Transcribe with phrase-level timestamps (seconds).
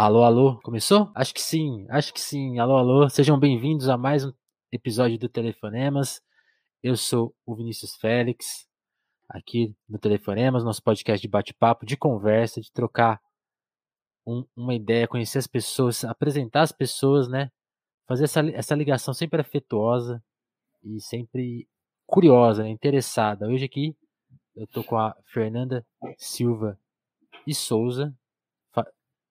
[0.00, 1.10] Alô, alô, começou?
[1.12, 2.60] Acho que sim, acho que sim.
[2.60, 4.32] Alô, alô, sejam bem-vindos a mais um
[4.70, 6.22] episódio do Telefonemas.
[6.80, 8.68] Eu sou o Vinícius Félix,
[9.28, 13.20] aqui no Telefonemas, nosso podcast de bate-papo, de conversa, de trocar
[14.24, 17.50] um, uma ideia, conhecer as pessoas, apresentar as pessoas, né?
[18.06, 20.22] Fazer essa, essa ligação sempre afetuosa
[20.80, 21.68] e sempre
[22.06, 22.68] curiosa, né?
[22.68, 23.48] interessada.
[23.48, 23.96] Hoje aqui
[24.54, 25.84] eu tô com a Fernanda
[26.16, 26.78] Silva
[27.44, 28.16] e Souza.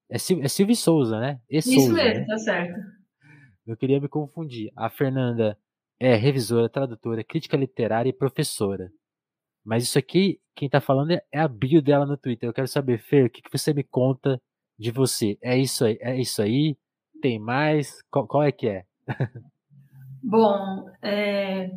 [0.10, 1.40] É, Sil é Silva e Souza, né?
[1.50, 2.26] E Isso Souza, mesmo, né?
[2.26, 2.80] tá certo.
[3.66, 4.72] Eu queria me confundir.
[4.76, 5.58] A Fernanda
[6.00, 8.90] é revisora, tradutora, crítica literária e professora.
[9.66, 12.48] Mas isso aqui, quem tá falando é a bio dela no Twitter.
[12.48, 14.42] Eu quero saber, Fer, o que, que você me conta
[14.80, 15.38] de você?
[15.42, 15.98] É isso aí?
[16.00, 16.78] É isso aí?
[17.22, 18.02] Tem mais?
[18.10, 18.86] Qual, qual é que é?
[20.24, 21.72] Bom, é,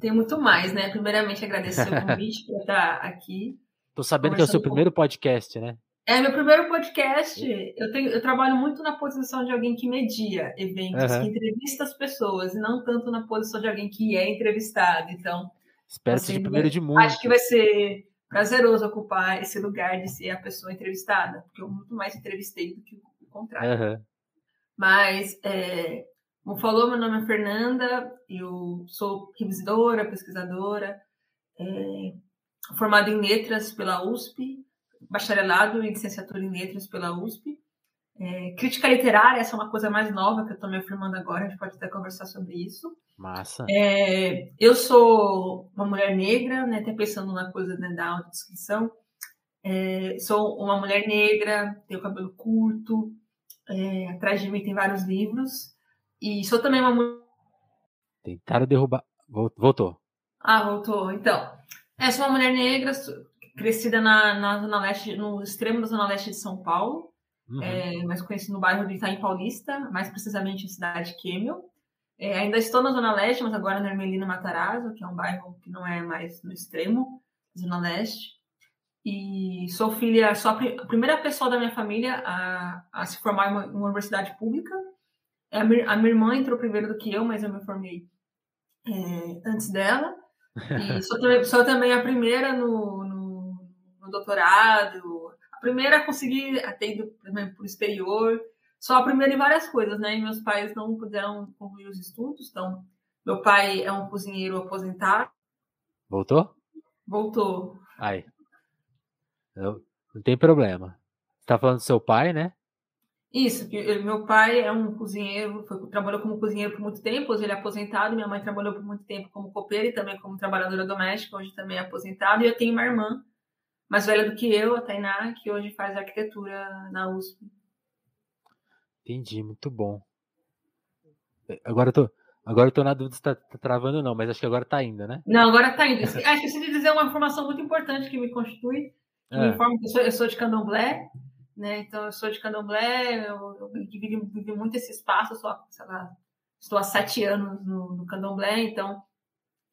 [0.00, 0.90] tem muito mais, né?
[0.90, 3.58] Primeiramente, agradecer o convite por estar aqui.
[3.94, 5.76] Tô sabendo que é o seu primeiro podcast, né?
[6.08, 7.44] É meu primeiro podcast.
[7.76, 11.20] Eu, tenho, eu trabalho muito na posição de alguém que media eventos, uhum.
[11.20, 15.10] que entrevista as pessoas, e não tanto na posição de alguém que é entrevistado.
[15.10, 15.50] Então,
[15.88, 17.00] espero assim, que seja primeiro de mundo.
[17.00, 21.68] Acho que vai ser prazeroso ocupar esse lugar de ser a pessoa entrevistada, porque eu
[21.68, 23.70] muito mais entrevistei do que o contrário.
[23.70, 24.04] Uhum.
[24.76, 26.04] Mas, é,
[26.44, 31.00] como falou, meu nome é Fernanda, eu sou revisadora, pesquisadora,
[31.58, 32.12] é,
[32.78, 34.64] formada em letras pela USP,
[35.10, 37.58] bacharelado e licenciatura em letras pela USP.
[38.18, 41.44] É, crítica literária, essa é uma coisa mais nova que eu estou me afirmando agora,
[41.44, 42.96] a gente pode até conversar sobre isso.
[43.16, 43.66] Massa.
[43.68, 48.90] É, eu sou uma mulher negra, né, até pensando na coisa né, da autodescrição.
[49.62, 53.12] É, sou uma mulher negra, tenho cabelo curto,
[53.68, 55.74] é, atrás de mim tem vários livros.
[56.20, 57.20] E sou também uma mulher.
[58.22, 59.04] Tentaram derrubar.
[59.28, 60.00] Voltou.
[60.40, 61.10] Ah, voltou.
[61.10, 61.52] Então,
[61.98, 62.92] é, sou uma mulher negra,
[63.56, 67.12] crescida na, na Zona Leste, no extremo da Zona Leste de São Paulo,
[67.48, 67.62] uhum.
[67.62, 71.62] é, mais conhecido no bairro de Itaim Paulista, mais precisamente em cidade Quêmio.
[72.18, 75.58] É, ainda estou na Zona Leste, mas agora na Ermelina Matarazzo, que é um bairro
[75.62, 77.22] que não é mais no extremo
[77.54, 78.36] da Zona Leste.
[79.04, 83.48] E sou filha, sou a, a primeira pessoa da minha família a, a se formar
[83.48, 84.74] em uma, uma universidade pública.
[85.50, 88.08] É, a, minha, a minha irmã entrou primeiro do que eu, mas eu me formei
[88.86, 90.14] é, antes dela.
[90.56, 93.04] E sou, sou, também a primeira no,
[94.06, 98.40] no doutorado, a primeira a conseguir ter ido para o exterior,
[98.78, 100.16] só a primeira em várias coisas, né?
[100.16, 102.84] E meus pais não puderam concluir os estudos, então
[103.24, 105.30] meu pai é um cozinheiro aposentado.
[106.08, 106.54] Voltou?
[107.06, 107.78] Voltou.
[107.98, 108.24] Aí.
[109.54, 109.80] Não,
[110.14, 110.98] não tem problema.
[111.40, 112.52] Você tá falando do seu pai, né?
[113.32, 113.68] Isso,
[114.02, 117.56] meu pai é um cozinheiro, foi, trabalhou como cozinheiro por muito tempo, hoje ele é
[117.56, 121.54] aposentado, minha mãe trabalhou por muito tempo como copeira e também como trabalhadora doméstica, hoje
[121.54, 123.22] também é aposentado, e eu tenho uma irmã
[123.88, 127.38] mais velha do que eu, a Tainá, que hoje faz arquitetura na USP.
[129.02, 130.00] Entendi, muito bom.
[131.48, 132.10] É, agora eu tô,
[132.44, 134.64] agora eu tô na dúvida se tá, tá travando ou não, mas acho que agora
[134.64, 135.22] tá indo, né?
[135.24, 136.02] Não, agora tá indo.
[136.02, 138.92] Acho que preciso dizer uma informação muito importante que me constitui.
[139.30, 139.40] Que é.
[139.40, 141.08] Me informa que eu sou, eu sou de candomblé,
[141.56, 141.78] né?
[141.78, 145.86] Então eu sou de candomblé, eu, eu vivi, vivi muito esse espaço, eu sou, sei
[145.86, 146.10] lá,
[146.60, 149.02] estou há sete anos no, no candomblé, então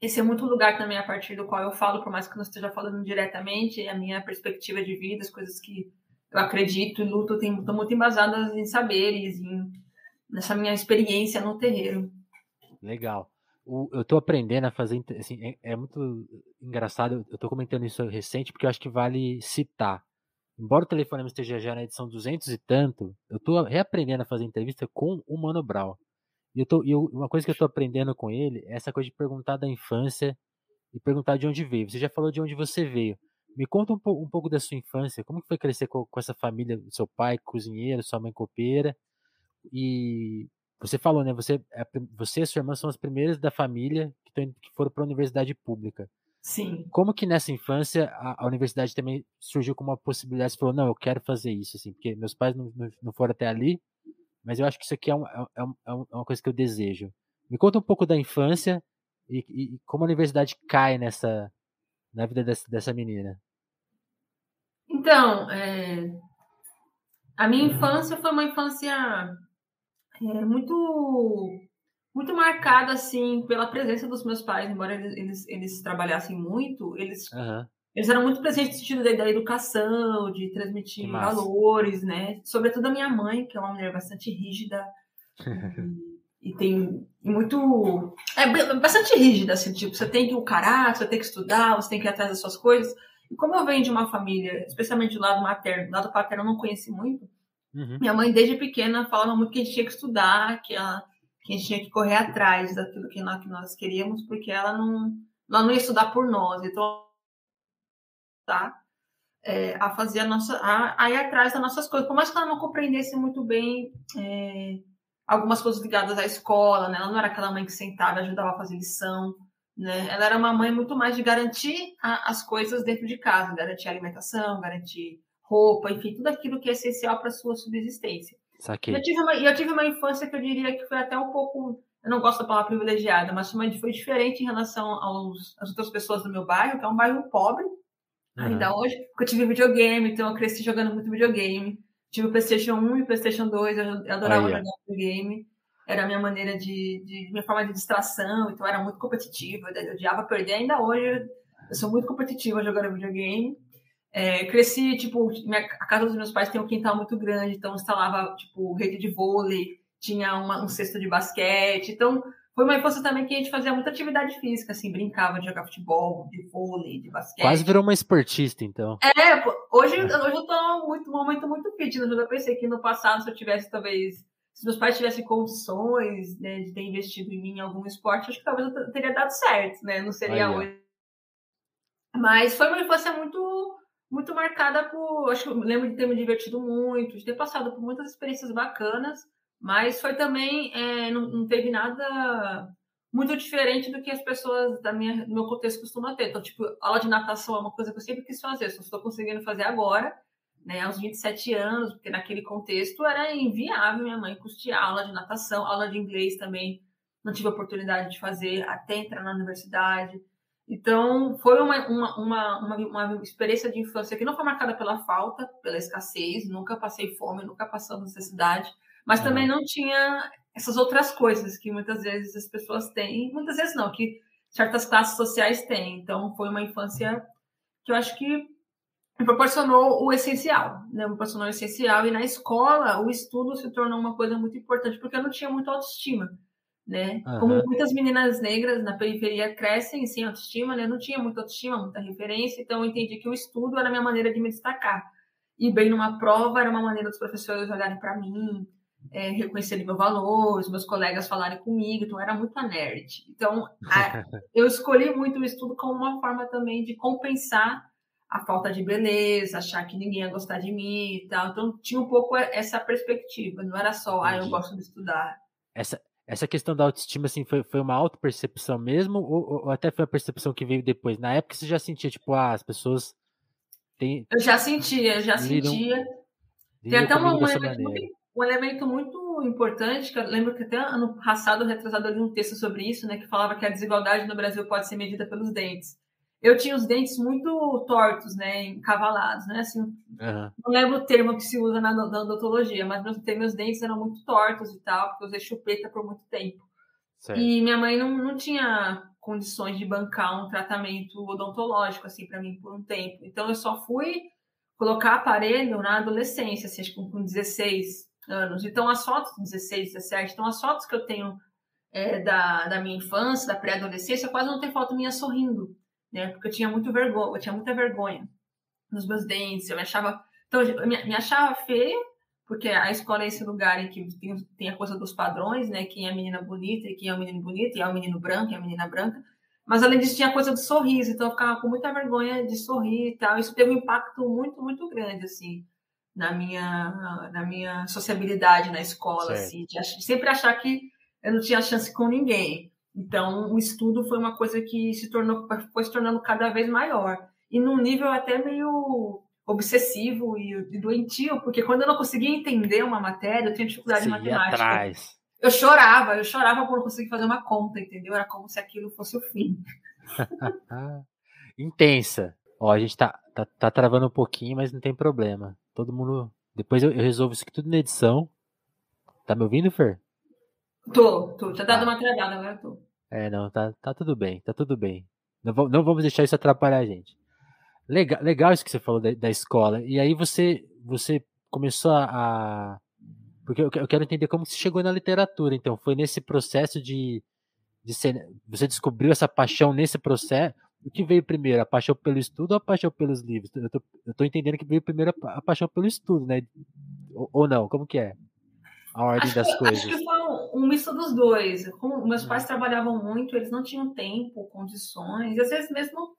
[0.06, 2.44] esse é muito lugar também a partir do qual eu falo, por mais que não
[2.44, 5.90] esteja falando diretamente, a minha perspectiva de vida, as coisas que
[6.30, 9.72] eu acredito e luto, estão muito embasadas em saberes, em,
[10.30, 12.12] nessa minha experiência no terreiro.
[12.82, 13.30] Legal.
[13.66, 16.28] O, eu estou aprendendo a fazer, assim, é, é muito
[16.62, 20.04] engraçado, eu estou comentando isso recente, porque eu acho que vale citar.
[20.60, 24.44] Embora o telefone esteja já na edição 200 e tanto, eu estou reaprendendo a fazer
[24.44, 25.96] entrevista com o Mano Brown.
[26.56, 29.10] E eu tô, eu, uma coisa que eu estou aprendendo com ele é essa coisa
[29.10, 30.38] de perguntar da infância
[30.94, 31.90] e perguntar de onde veio.
[31.90, 33.18] Você já falou de onde você veio.
[33.56, 35.24] Me conta um, po, um pouco da sua infância.
[35.24, 38.96] Como que foi crescer com, com, essa família, seu pai cozinheiro, sua mãe copeira?
[39.72, 40.48] E
[40.80, 41.34] você falou, né?
[41.34, 44.92] Você, é você e sua irmã são as primeiras da família que, tão, que foram
[44.92, 46.10] para a universidade pública.
[46.42, 46.86] Sim.
[46.90, 50.52] Como que nessa infância a, a, universidade também surgiu como uma possibilidade?
[50.54, 53.32] Você falou, não, eu quero fazer isso, assim, porque meus pais não, não, não foram
[53.32, 53.82] até ali,
[54.44, 56.50] mas eu acho que isso aqui é, um, é, é, um, é, uma coisa que
[56.50, 57.12] eu desejo.
[57.50, 58.84] Me conta um pouco da infância
[59.30, 61.52] e, e como a universidade cai nessa
[62.14, 63.40] na vida dessa, dessa menina.
[64.88, 66.12] Então, é,
[67.36, 68.96] a minha infância foi uma infância
[70.22, 71.70] é, muito
[72.14, 77.32] muito marcada assim pela presença dos meus pais, embora eles, eles, eles trabalhassem muito, eles
[77.32, 77.66] uhum.
[77.96, 82.42] Eles eram muito presentes no sentido da, da educação, de transmitir valores, né?
[82.44, 84.84] Sobretudo a minha mãe, que é uma mulher bastante rígida
[86.42, 88.16] e, e, tem muito.
[88.36, 91.90] É bastante rígida, assim, tipo, você tem que o caráter, você tem que estudar, você
[91.90, 92.94] tem que ir atrás das suas coisas.
[93.32, 96.48] E como eu venho de uma família, especialmente do lado materno, do lado paterno eu
[96.48, 97.28] não conheci muito,
[97.74, 97.98] Uhum.
[98.00, 101.04] Minha mãe, desde pequena, falava muito que a gente tinha que estudar, que, ela,
[101.44, 104.78] que a gente tinha que correr atrás daquilo que nós, que nós queríamos, porque ela
[104.78, 105.12] não,
[105.50, 106.64] ela não ia estudar por nós.
[106.64, 107.04] Então,
[108.46, 108.74] tá?
[109.46, 110.58] É, a fazer a nossa.
[110.58, 112.08] A, a, ir atrás das nossas coisas.
[112.08, 114.80] Por mais que ela não compreendesse muito bem é,
[115.28, 116.98] algumas coisas ligadas à escola, né?
[116.98, 119.36] Ela não era aquela mãe que sentava e ajudava a fazer lição.
[119.78, 120.08] Né?
[120.10, 123.88] Ela era uma mãe muito mais de garantir a, as coisas dentro de casa, garantir
[123.88, 128.38] a alimentação, garantir roupa, enfim, tudo aquilo que é essencial para a sua subsistência.
[128.60, 128.96] Saquei.
[128.96, 131.84] Eu tive, uma, eu tive uma infância que eu diria que foi até um pouco,
[132.04, 135.90] eu não gosto da palavra privilegiada, mas foi, foi diferente em relação aos, às outras
[135.90, 137.66] pessoas do meu bairro, que é um bairro pobre,
[138.38, 138.46] uhum.
[138.46, 141.80] ainda hoje, porque eu tive videogame, então eu cresci jogando muito videogame.
[142.12, 145.48] Tive o PlayStation 1 e o PlayStation 2, eu adorava jogar videogame
[145.88, 149.94] era a minha maneira de, de, minha forma de distração, então era muito competitiva, eu
[149.94, 151.28] odiava perder, ainda hoje
[151.70, 153.58] eu sou muito competitiva jogando videogame.
[154.12, 157.74] É, cresci, tipo, minha, a casa dos meus pais tem um quintal muito grande, então
[157.74, 162.24] instalava, tipo, rede de vôlei, tinha uma, um cesto de basquete, então
[162.56, 165.64] foi uma infância também que a gente fazia muita atividade física, assim, brincava de jogar
[165.64, 167.44] futebol, de vôlei, de basquete.
[167.44, 169.00] Quase virou uma esportista, então.
[169.04, 169.36] É,
[169.72, 173.30] hoje, hoje eu tô muito, um momento muito fitness, eu pensei que no passado, se
[173.30, 174.24] eu tivesse, talvez,
[174.54, 178.38] se meus pais tivessem condições né, de ter investido em mim em algum esporte, acho
[178.38, 180.04] que talvez eu teria dado certo, né?
[180.04, 180.80] Não seria hoje.
[182.16, 183.80] Mas foi uma infância muito,
[184.12, 185.32] muito marcada por.
[185.32, 188.52] Acho que eu lembro de ter me divertido muito, de ter passado por muitas experiências
[188.52, 189.28] bacanas,
[189.64, 190.74] mas foi também.
[190.76, 192.70] É, não, não, teve nada
[193.12, 196.30] muito diferente do que as pessoas da minha, do meu contexto costumam ter.
[196.30, 199.00] Então, tipo, aula de natação é uma coisa que eu sempre quis fazer, só estou
[199.02, 200.14] conseguindo fazer agora
[200.66, 205.66] né, aos 27 anos, porque naquele contexto era inviável minha mãe custear aula de natação,
[205.66, 206.82] aula de inglês também
[207.24, 210.22] não tive oportunidade de fazer até entrar na universidade.
[210.68, 215.46] Então, foi uma, uma, uma, uma, experiência de infância que não foi marcada pela falta,
[215.62, 218.70] pela escassez, nunca passei fome, nunca passei necessidade,
[219.06, 219.26] mas uhum.
[219.26, 223.92] também não tinha essas outras coisas que muitas vezes as pessoas têm, muitas vezes não,
[223.92, 224.20] que
[224.50, 226.00] certas classes sociais têm.
[226.00, 227.26] Então, foi uma infância
[227.84, 228.48] que eu acho que
[229.20, 231.04] me proporcionou o essencial, né?
[231.04, 232.06] Me proporcionou o essencial.
[232.06, 235.50] E na escola, o estudo se tornou uma coisa muito importante, porque eu não tinha
[235.50, 236.30] muita autoestima,
[236.86, 237.24] né?
[237.26, 237.40] Uhum.
[237.40, 240.86] Como muitas meninas negras na periferia crescem sem autoestima, né?
[240.86, 243.92] Eu não tinha muita autoestima, muita referência, então eu entendi que o estudo era a
[243.92, 245.04] minha maneira de me destacar.
[245.58, 248.68] E bem numa prova era uma maneira dos professores olharem para mim,
[249.12, 253.26] é, reconhecerem meu valor, os meus colegas falarem comigo, então eu era muito a nerd.
[253.30, 254.24] Então, a,
[254.54, 257.84] eu escolhi muito o estudo como uma forma também de compensar
[258.34, 261.50] a falta de beleza, achar que ninguém ia gostar de mim e tal.
[261.50, 265.38] Então tinha um pouco essa perspectiva, não era só, ah, eu gosto de estudar.
[265.76, 270.06] Essa, essa questão da autoestima, assim, foi, foi uma auto-percepção mesmo, ou, ou, até foi
[270.06, 271.20] a percepção que veio depois?
[271.20, 273.16] Na época você já sentia, tipo, ah, as pessoas
[274.00, 274.26] têm...
[274.32, 276.04] Eu já sentia, já lidam, sentia.
[276.82, 280.78] Tem até um, um, elemento muito, um elemento muito importante, que eu lembro que até
[280.78, 284.28] ano passado, retrasado, eu li um texto sobre isso, né, que falava que a desigualdade
[284.28, 285.98] no Brasil pode ser medida pelos dentes
[286.44, 290.52] eu tinha os dentes muito tortos, né, encavalados, né, assim, uhum.
[290.66, 293.98] não lembro o termo que se usa na, na odontologia, mas meus, meus dentes eram
[293.98, 296.62] muito tortos e tal, porque eu usei chupeta por muito tempo.
[297.18, 297.40] Certo.
[297.40, 302.60] E minha mãe não, não tinha condições de bancar um tratamento odontológico, assim, para mim
[302.60, 303.24] por um tempo.
[303.24, 304.24] Então, eu só fui
[304.76, 308.64] colocar aparelho na adolescência, assim, acho que com 16 anos.
[308.66, 311.38] Então, as fotos, 16, 17, então as fotos que eu tenho
[311.92, 315.76] é, da, da minha infância, da pré-adolescência, quase não tem foto minha sorrindo
[316.14, 316.28] né?
[316.28, 318.30] Porque eu tinha muito vergonha, eu tinha muita vergonha
[318.92, 321.98] nos meus dentes, eu me achava, então eu me, me achava feia,
[322.48, 325.86] porque a escola é esse lugar em que tem, tem a coisa dos padrões, né?
[325.86, 328.20] Quem é a menina bonita e quem é o menino bonito, e é o menino
[328.20, 329.24] branco e a menina branca.
[329.66, 332.56] Mas além disso tinha a coisa do sorriso, então eu ficava com muita vergonha de
[332.58, 333.40] sorrir e tal.
[333.40, 335.66] Isso teve um impacto muito, muito grande, assim,
[336.16, 339.40] na minha, na minha sociabilidade na escola, certo.
[339.40, 340.82] assim, de, sempre achar que
[341.24, 342.72] eu não tinha chance com ninguém.
[342.96, 347.18] Então, o estudo foi uma coisa que se tornou, foi se tornando cada vez maior.
[347.50, 353.00] E num nível até meio obsessivo e, doentio, porque quando eu não conseguia entender uma
[353.00, 354.56] matéria, eu tinha dificuldade Sim, de matemática.
[354.56, 355.18] Atrás.
[355.42, 358.14] Eu chorava, eu chorava por não conseguir fazer uma conta, entendeu?
[358.14, 359.58] Era como se aquilo fosse o fim.
[361.58, 362.36] Intensa.
[362.60, 365.58] Ó, a gente tá, tá, tá, travando um pouquinho, mas não tem problema.
[365.74, 366.32] Todo mundo.
[366.56, 368.30] Depois eu, eu resolvo isso aqui tudo na edição.
[369.26, 370.00] Tá me ouvindo, Fer?
[370.94, 371.54] Tô, tô.
[371.54, 372.78] Já dado uma travada, agora tô.
[373.10, 375.06] É, não, tá, tá tudo bem, tá tudo bem.
[375.44, 377.16] Não, não vamos deixar isso atrapalhar a gente.
[377.88, 379.82] Legal, legal isso que você falou da, da escola.
[379.82, 382.80] E aí você, você começou a.
[383.46, 385.54] Porque eu, eu quero entender como você chegou na literatura.
[385.54, 387.22] Então, foi nesse processo de,
[387.84, 390.56] de ser, você descobriu essa paixão nesse processo.
[390.86, 393.50] O que veio primeiro, a paixão pelo estudo ou a paixão pelos livros?
[393.56, 396.44] Eu tô, eu tô entendendo que veio primeiro a, paixão pelo estudo, né?
[397.14, 397.70] Ou, ou não?
[397.70, 398.16] Como que é?
[398.94, 399.86] A ordem acho das que, coisas.
[399.86, 401.68] Acho que foi um, um misto dos dois.
[401.78, 406.16] Como meus pais trabalhavam muito, eles não tinham tempo, condições, e às vezes mesmo,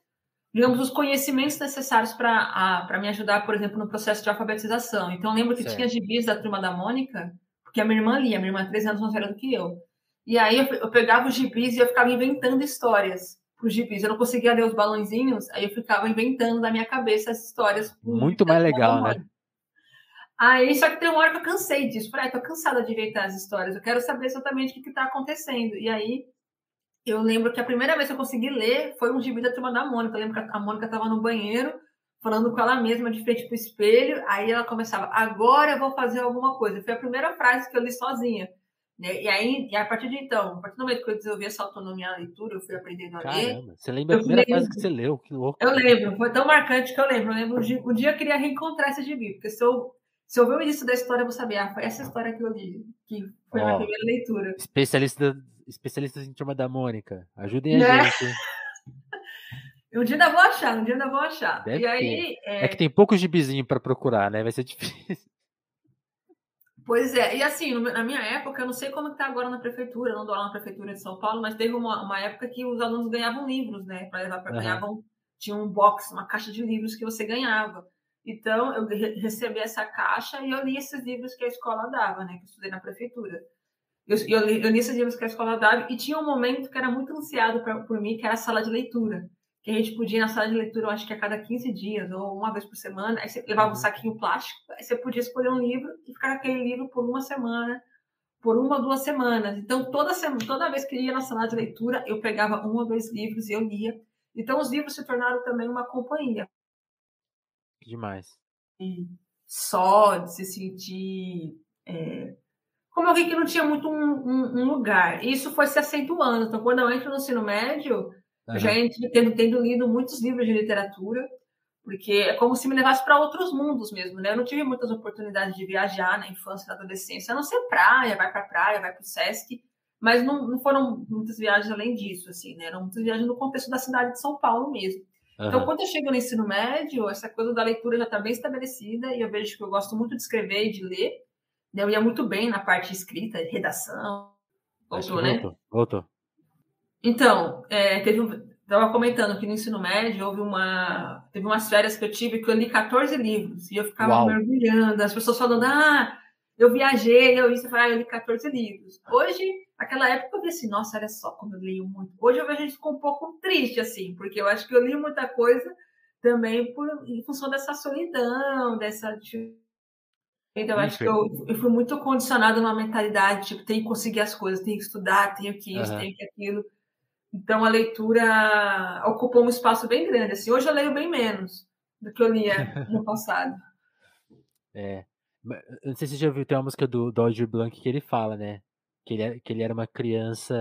[0.53, 5.13] digamos, os conhecimentos necessários para me ajudar, por exemplo, no processo de alfabetização.
[5.13, 5.77] Então, eu lembro que certo.
[5.77, 8.69] tinha gibis da turma da Mônica, porque a minha irmã lia, a minha irmã é
[8.69, 9.79] três anos mais velha do que eu.
[10.27, 14.03] E aí eu, eu pegava os gibis e eu ficava inventando histórias os gibis.
[14.03, 17.97] Eu não conseguia ler os balãozinhos, aí eu ficava inventando na minha cabeça as histórias.
[18.03, 19.25] Muito mais legal, né?
[20.39, 22.11] Aí, só que tem uma hora que eu cansei disso.
[22.11, 23.77] Falei, ah, tô cansada de inventar as histórias.
[23.77, 25.77] Eu quero saber exatamente o que, está acontecendo.
[25.77, 26.27] E aí,
[27.07, 29.73] eu lembro que a primeira vez que eu consegui ler foi um gibi da turma
[29.73, 30.17] da Mônica.
[30.17, 31.73] Eu lembro que a Mônica estava no banheiro,
[32.21, 34.25] falando com ela mesma, de frente pro espelho.
[34.27, 36.83] Aí ela começava, agora eu vou fazer alguma coisa.
[36.83, 38.49] Foi a primeira frase que eu li sozinha.
[38.99, 39.23] Né?
[39.23, 41.65] E aí, e a partir de então, a partir do momento que eu desenvolvi essa
[41.65, 43.75] autonomia na leitura, eu fui aprendendo a Caramba, ler.
[43.77, 45.19] Você lembra a primeira frase que você leu?
[45.19, 45.59] Que louco.
[45.61, 47.33] Eu lembro, foi tão marcante que eu lembro.
[47.33, 49.95] Eu lembro um dia eu queria reencontrar esse gibi, porque se eu
[50.27, 52.43] se eu ver o início da história, eu vou saber, ah, foi essa história que
[52.43, 54.55] eu li, que foi a minha primeira leitura.
[54.59, 55.37] Especialista,
[55.67, 58.05] especialistas em turma da Mônica, ajudem a né?
[58.05, 58.35] gente.
[59.95, 61.63] um dia ainda vou achar, um dia ainda vou achar.
[61.65, 62.65] Deve e aí, é...
[62.65, 62.69] é...
[62.69, 64.43] que tem poucos gibizinhos para procurar, né?
[64.43, 65.31] Vai ser difícil.
[66.87, 70.11] Pois é, e assim, na minha época, eu não sei como está agora na prefeitura,
[70.11, 72.65] eu não dou lá na prefeitura de São Paulo, mas teve uma, uma época que
[72.67, 74.05] os alunos ganhavam livros, né?
[74.11, 74.59] Para levar para uhum.
[74.59, 75.05] ganhavam,
[75.39, 77.87] tinha um box, uma caixa de livros que você ganhava.
[78.27, 78.87] Então, eu
[79.21, 82.35] recebi essa caixa e eu li esses livros que a escola dava, né?
[82.37, 83.41] Que eu estudei na prefeitura.
[84.07, 86.71] Eu, eu, li, eu li esses livros que a escola dava e tinha um momento
[86.71, 89.27] que era muito ansiado pra, por mim, que era a sala de leitura.
[89.65, 91.73] Que a gente podia ir na sala de leitura, eu acho que a cada 15
[91.73, 93.21] dias ou uma vez por semana.
[93.21, 93.77] Aí você levava um uhum.
[93.77, 97.83] saquinho plástico, aí você podia escolher um livro e ficar aquele livro por uma semana,
[98.41, 99.59] por uma ou duas semanas.
[99.59, 102.87] Então, toda, semana, toda vez que ia na sala de leitura, eu pegava um ou
[102.87, 103.99] dois livros e eu lia.
[104.37, 106.47] Então, os livros se tornaram também uma companhia
[107.85, 108.39] demais.
[108.81, 109.07] E
[109.47, 111.55] só, de se sentir
[111.87, 112.37] é,
[112.91, 115.25] como alguém que não tinha muito um, um, um, lugar.
[115.25, 116.47] Isso foi se acentuando.
[116.47, 118.11] Então, quando eu entro no ensino médio,
[118.49, 118.55] uhum.
[118.55, 118.71] eu já
[119.13, 121.27] tendo, tendo lido muitos livros de literatura,
[121.83, 124.33] porque é como se me levasse para outros mundos mesmo, né?
[124.33, 128.17] Eu não tive muitas oportunidades de viajar na infância, na adolescência, a não ser praia,
[128.17, 129.63] vai para praia, vai para o Sesc,
[130.01, 132.67] mas não, não foram muitas viagens além disso, assim, né?
[132.67, 135.03] Eram muitas viagens no contexto da cidade de São Paulo mesmo.
[135.39, 135.49] Uhum.
[135.49, 139.15] Então, quando eu chego no ensino médio, essa coisa da leitura já está bem estabelecida
[139.15, 141.13] e eu vejo que eu gosto muito de escrever e de ler.
[141.73, 141.83] Né?
[141.83, 144.33] Eu ia muito bem na parte escrita, redação.
[144.89, 145.39] Voltou, né?
[145.39, 146.14] Voltou, voltou.
[147.05, 151.23] Então, é, teve um, Estava comentando que no ensino médio houve uma.
[151.31, 154.27] Teve umas férias que eu tive que eu li 14 livros e eu ficava Uau.
[154.27, 156.19] mergulhando, as pessoas falando, ah,
[156.57, 159.03] eu viajei, eu isso, eu falei, ah, eu li 14 livros.
[159.13, 159.45] Hoje
[159.77, 162.13] Aquela época eu vi assim, nossa, olha só como eu leio muito.
[162.21, 164.95] Hoje eu vejo isso com um pouco triste, assim, porque eu acho que eu li
[164.95, 165.75] muita coisa
[166.23, 169.19] também por, em função dessa solidão, dessa.
[170.57, 174.21] Então, eu acho que eu, eu fui muito condicionada numa mentalidade, tipo, tenho que conseguir
[174.21, 175.99] as coisas, tenho que estudar, tenho que isso, uhum.
[175.99, 176.65] tenho que aquilo.
[177.35, 180.33] Então, a leitura ocupou um espaço bem grande.
[180.33, 181.67] Assim, hoje eu leio bem menos
[182.01, 182.55] do que eu lia
[182.89, 183.55] no passado.
[184.73, 185.05] É.
[185.85, 188.37] Não sei se você já ouviu, tem uma música do Dodger Blanc que ele fala,
[188.37, 188.63] né?
[189.05, 190.55] que ele, é, que ele era uma criança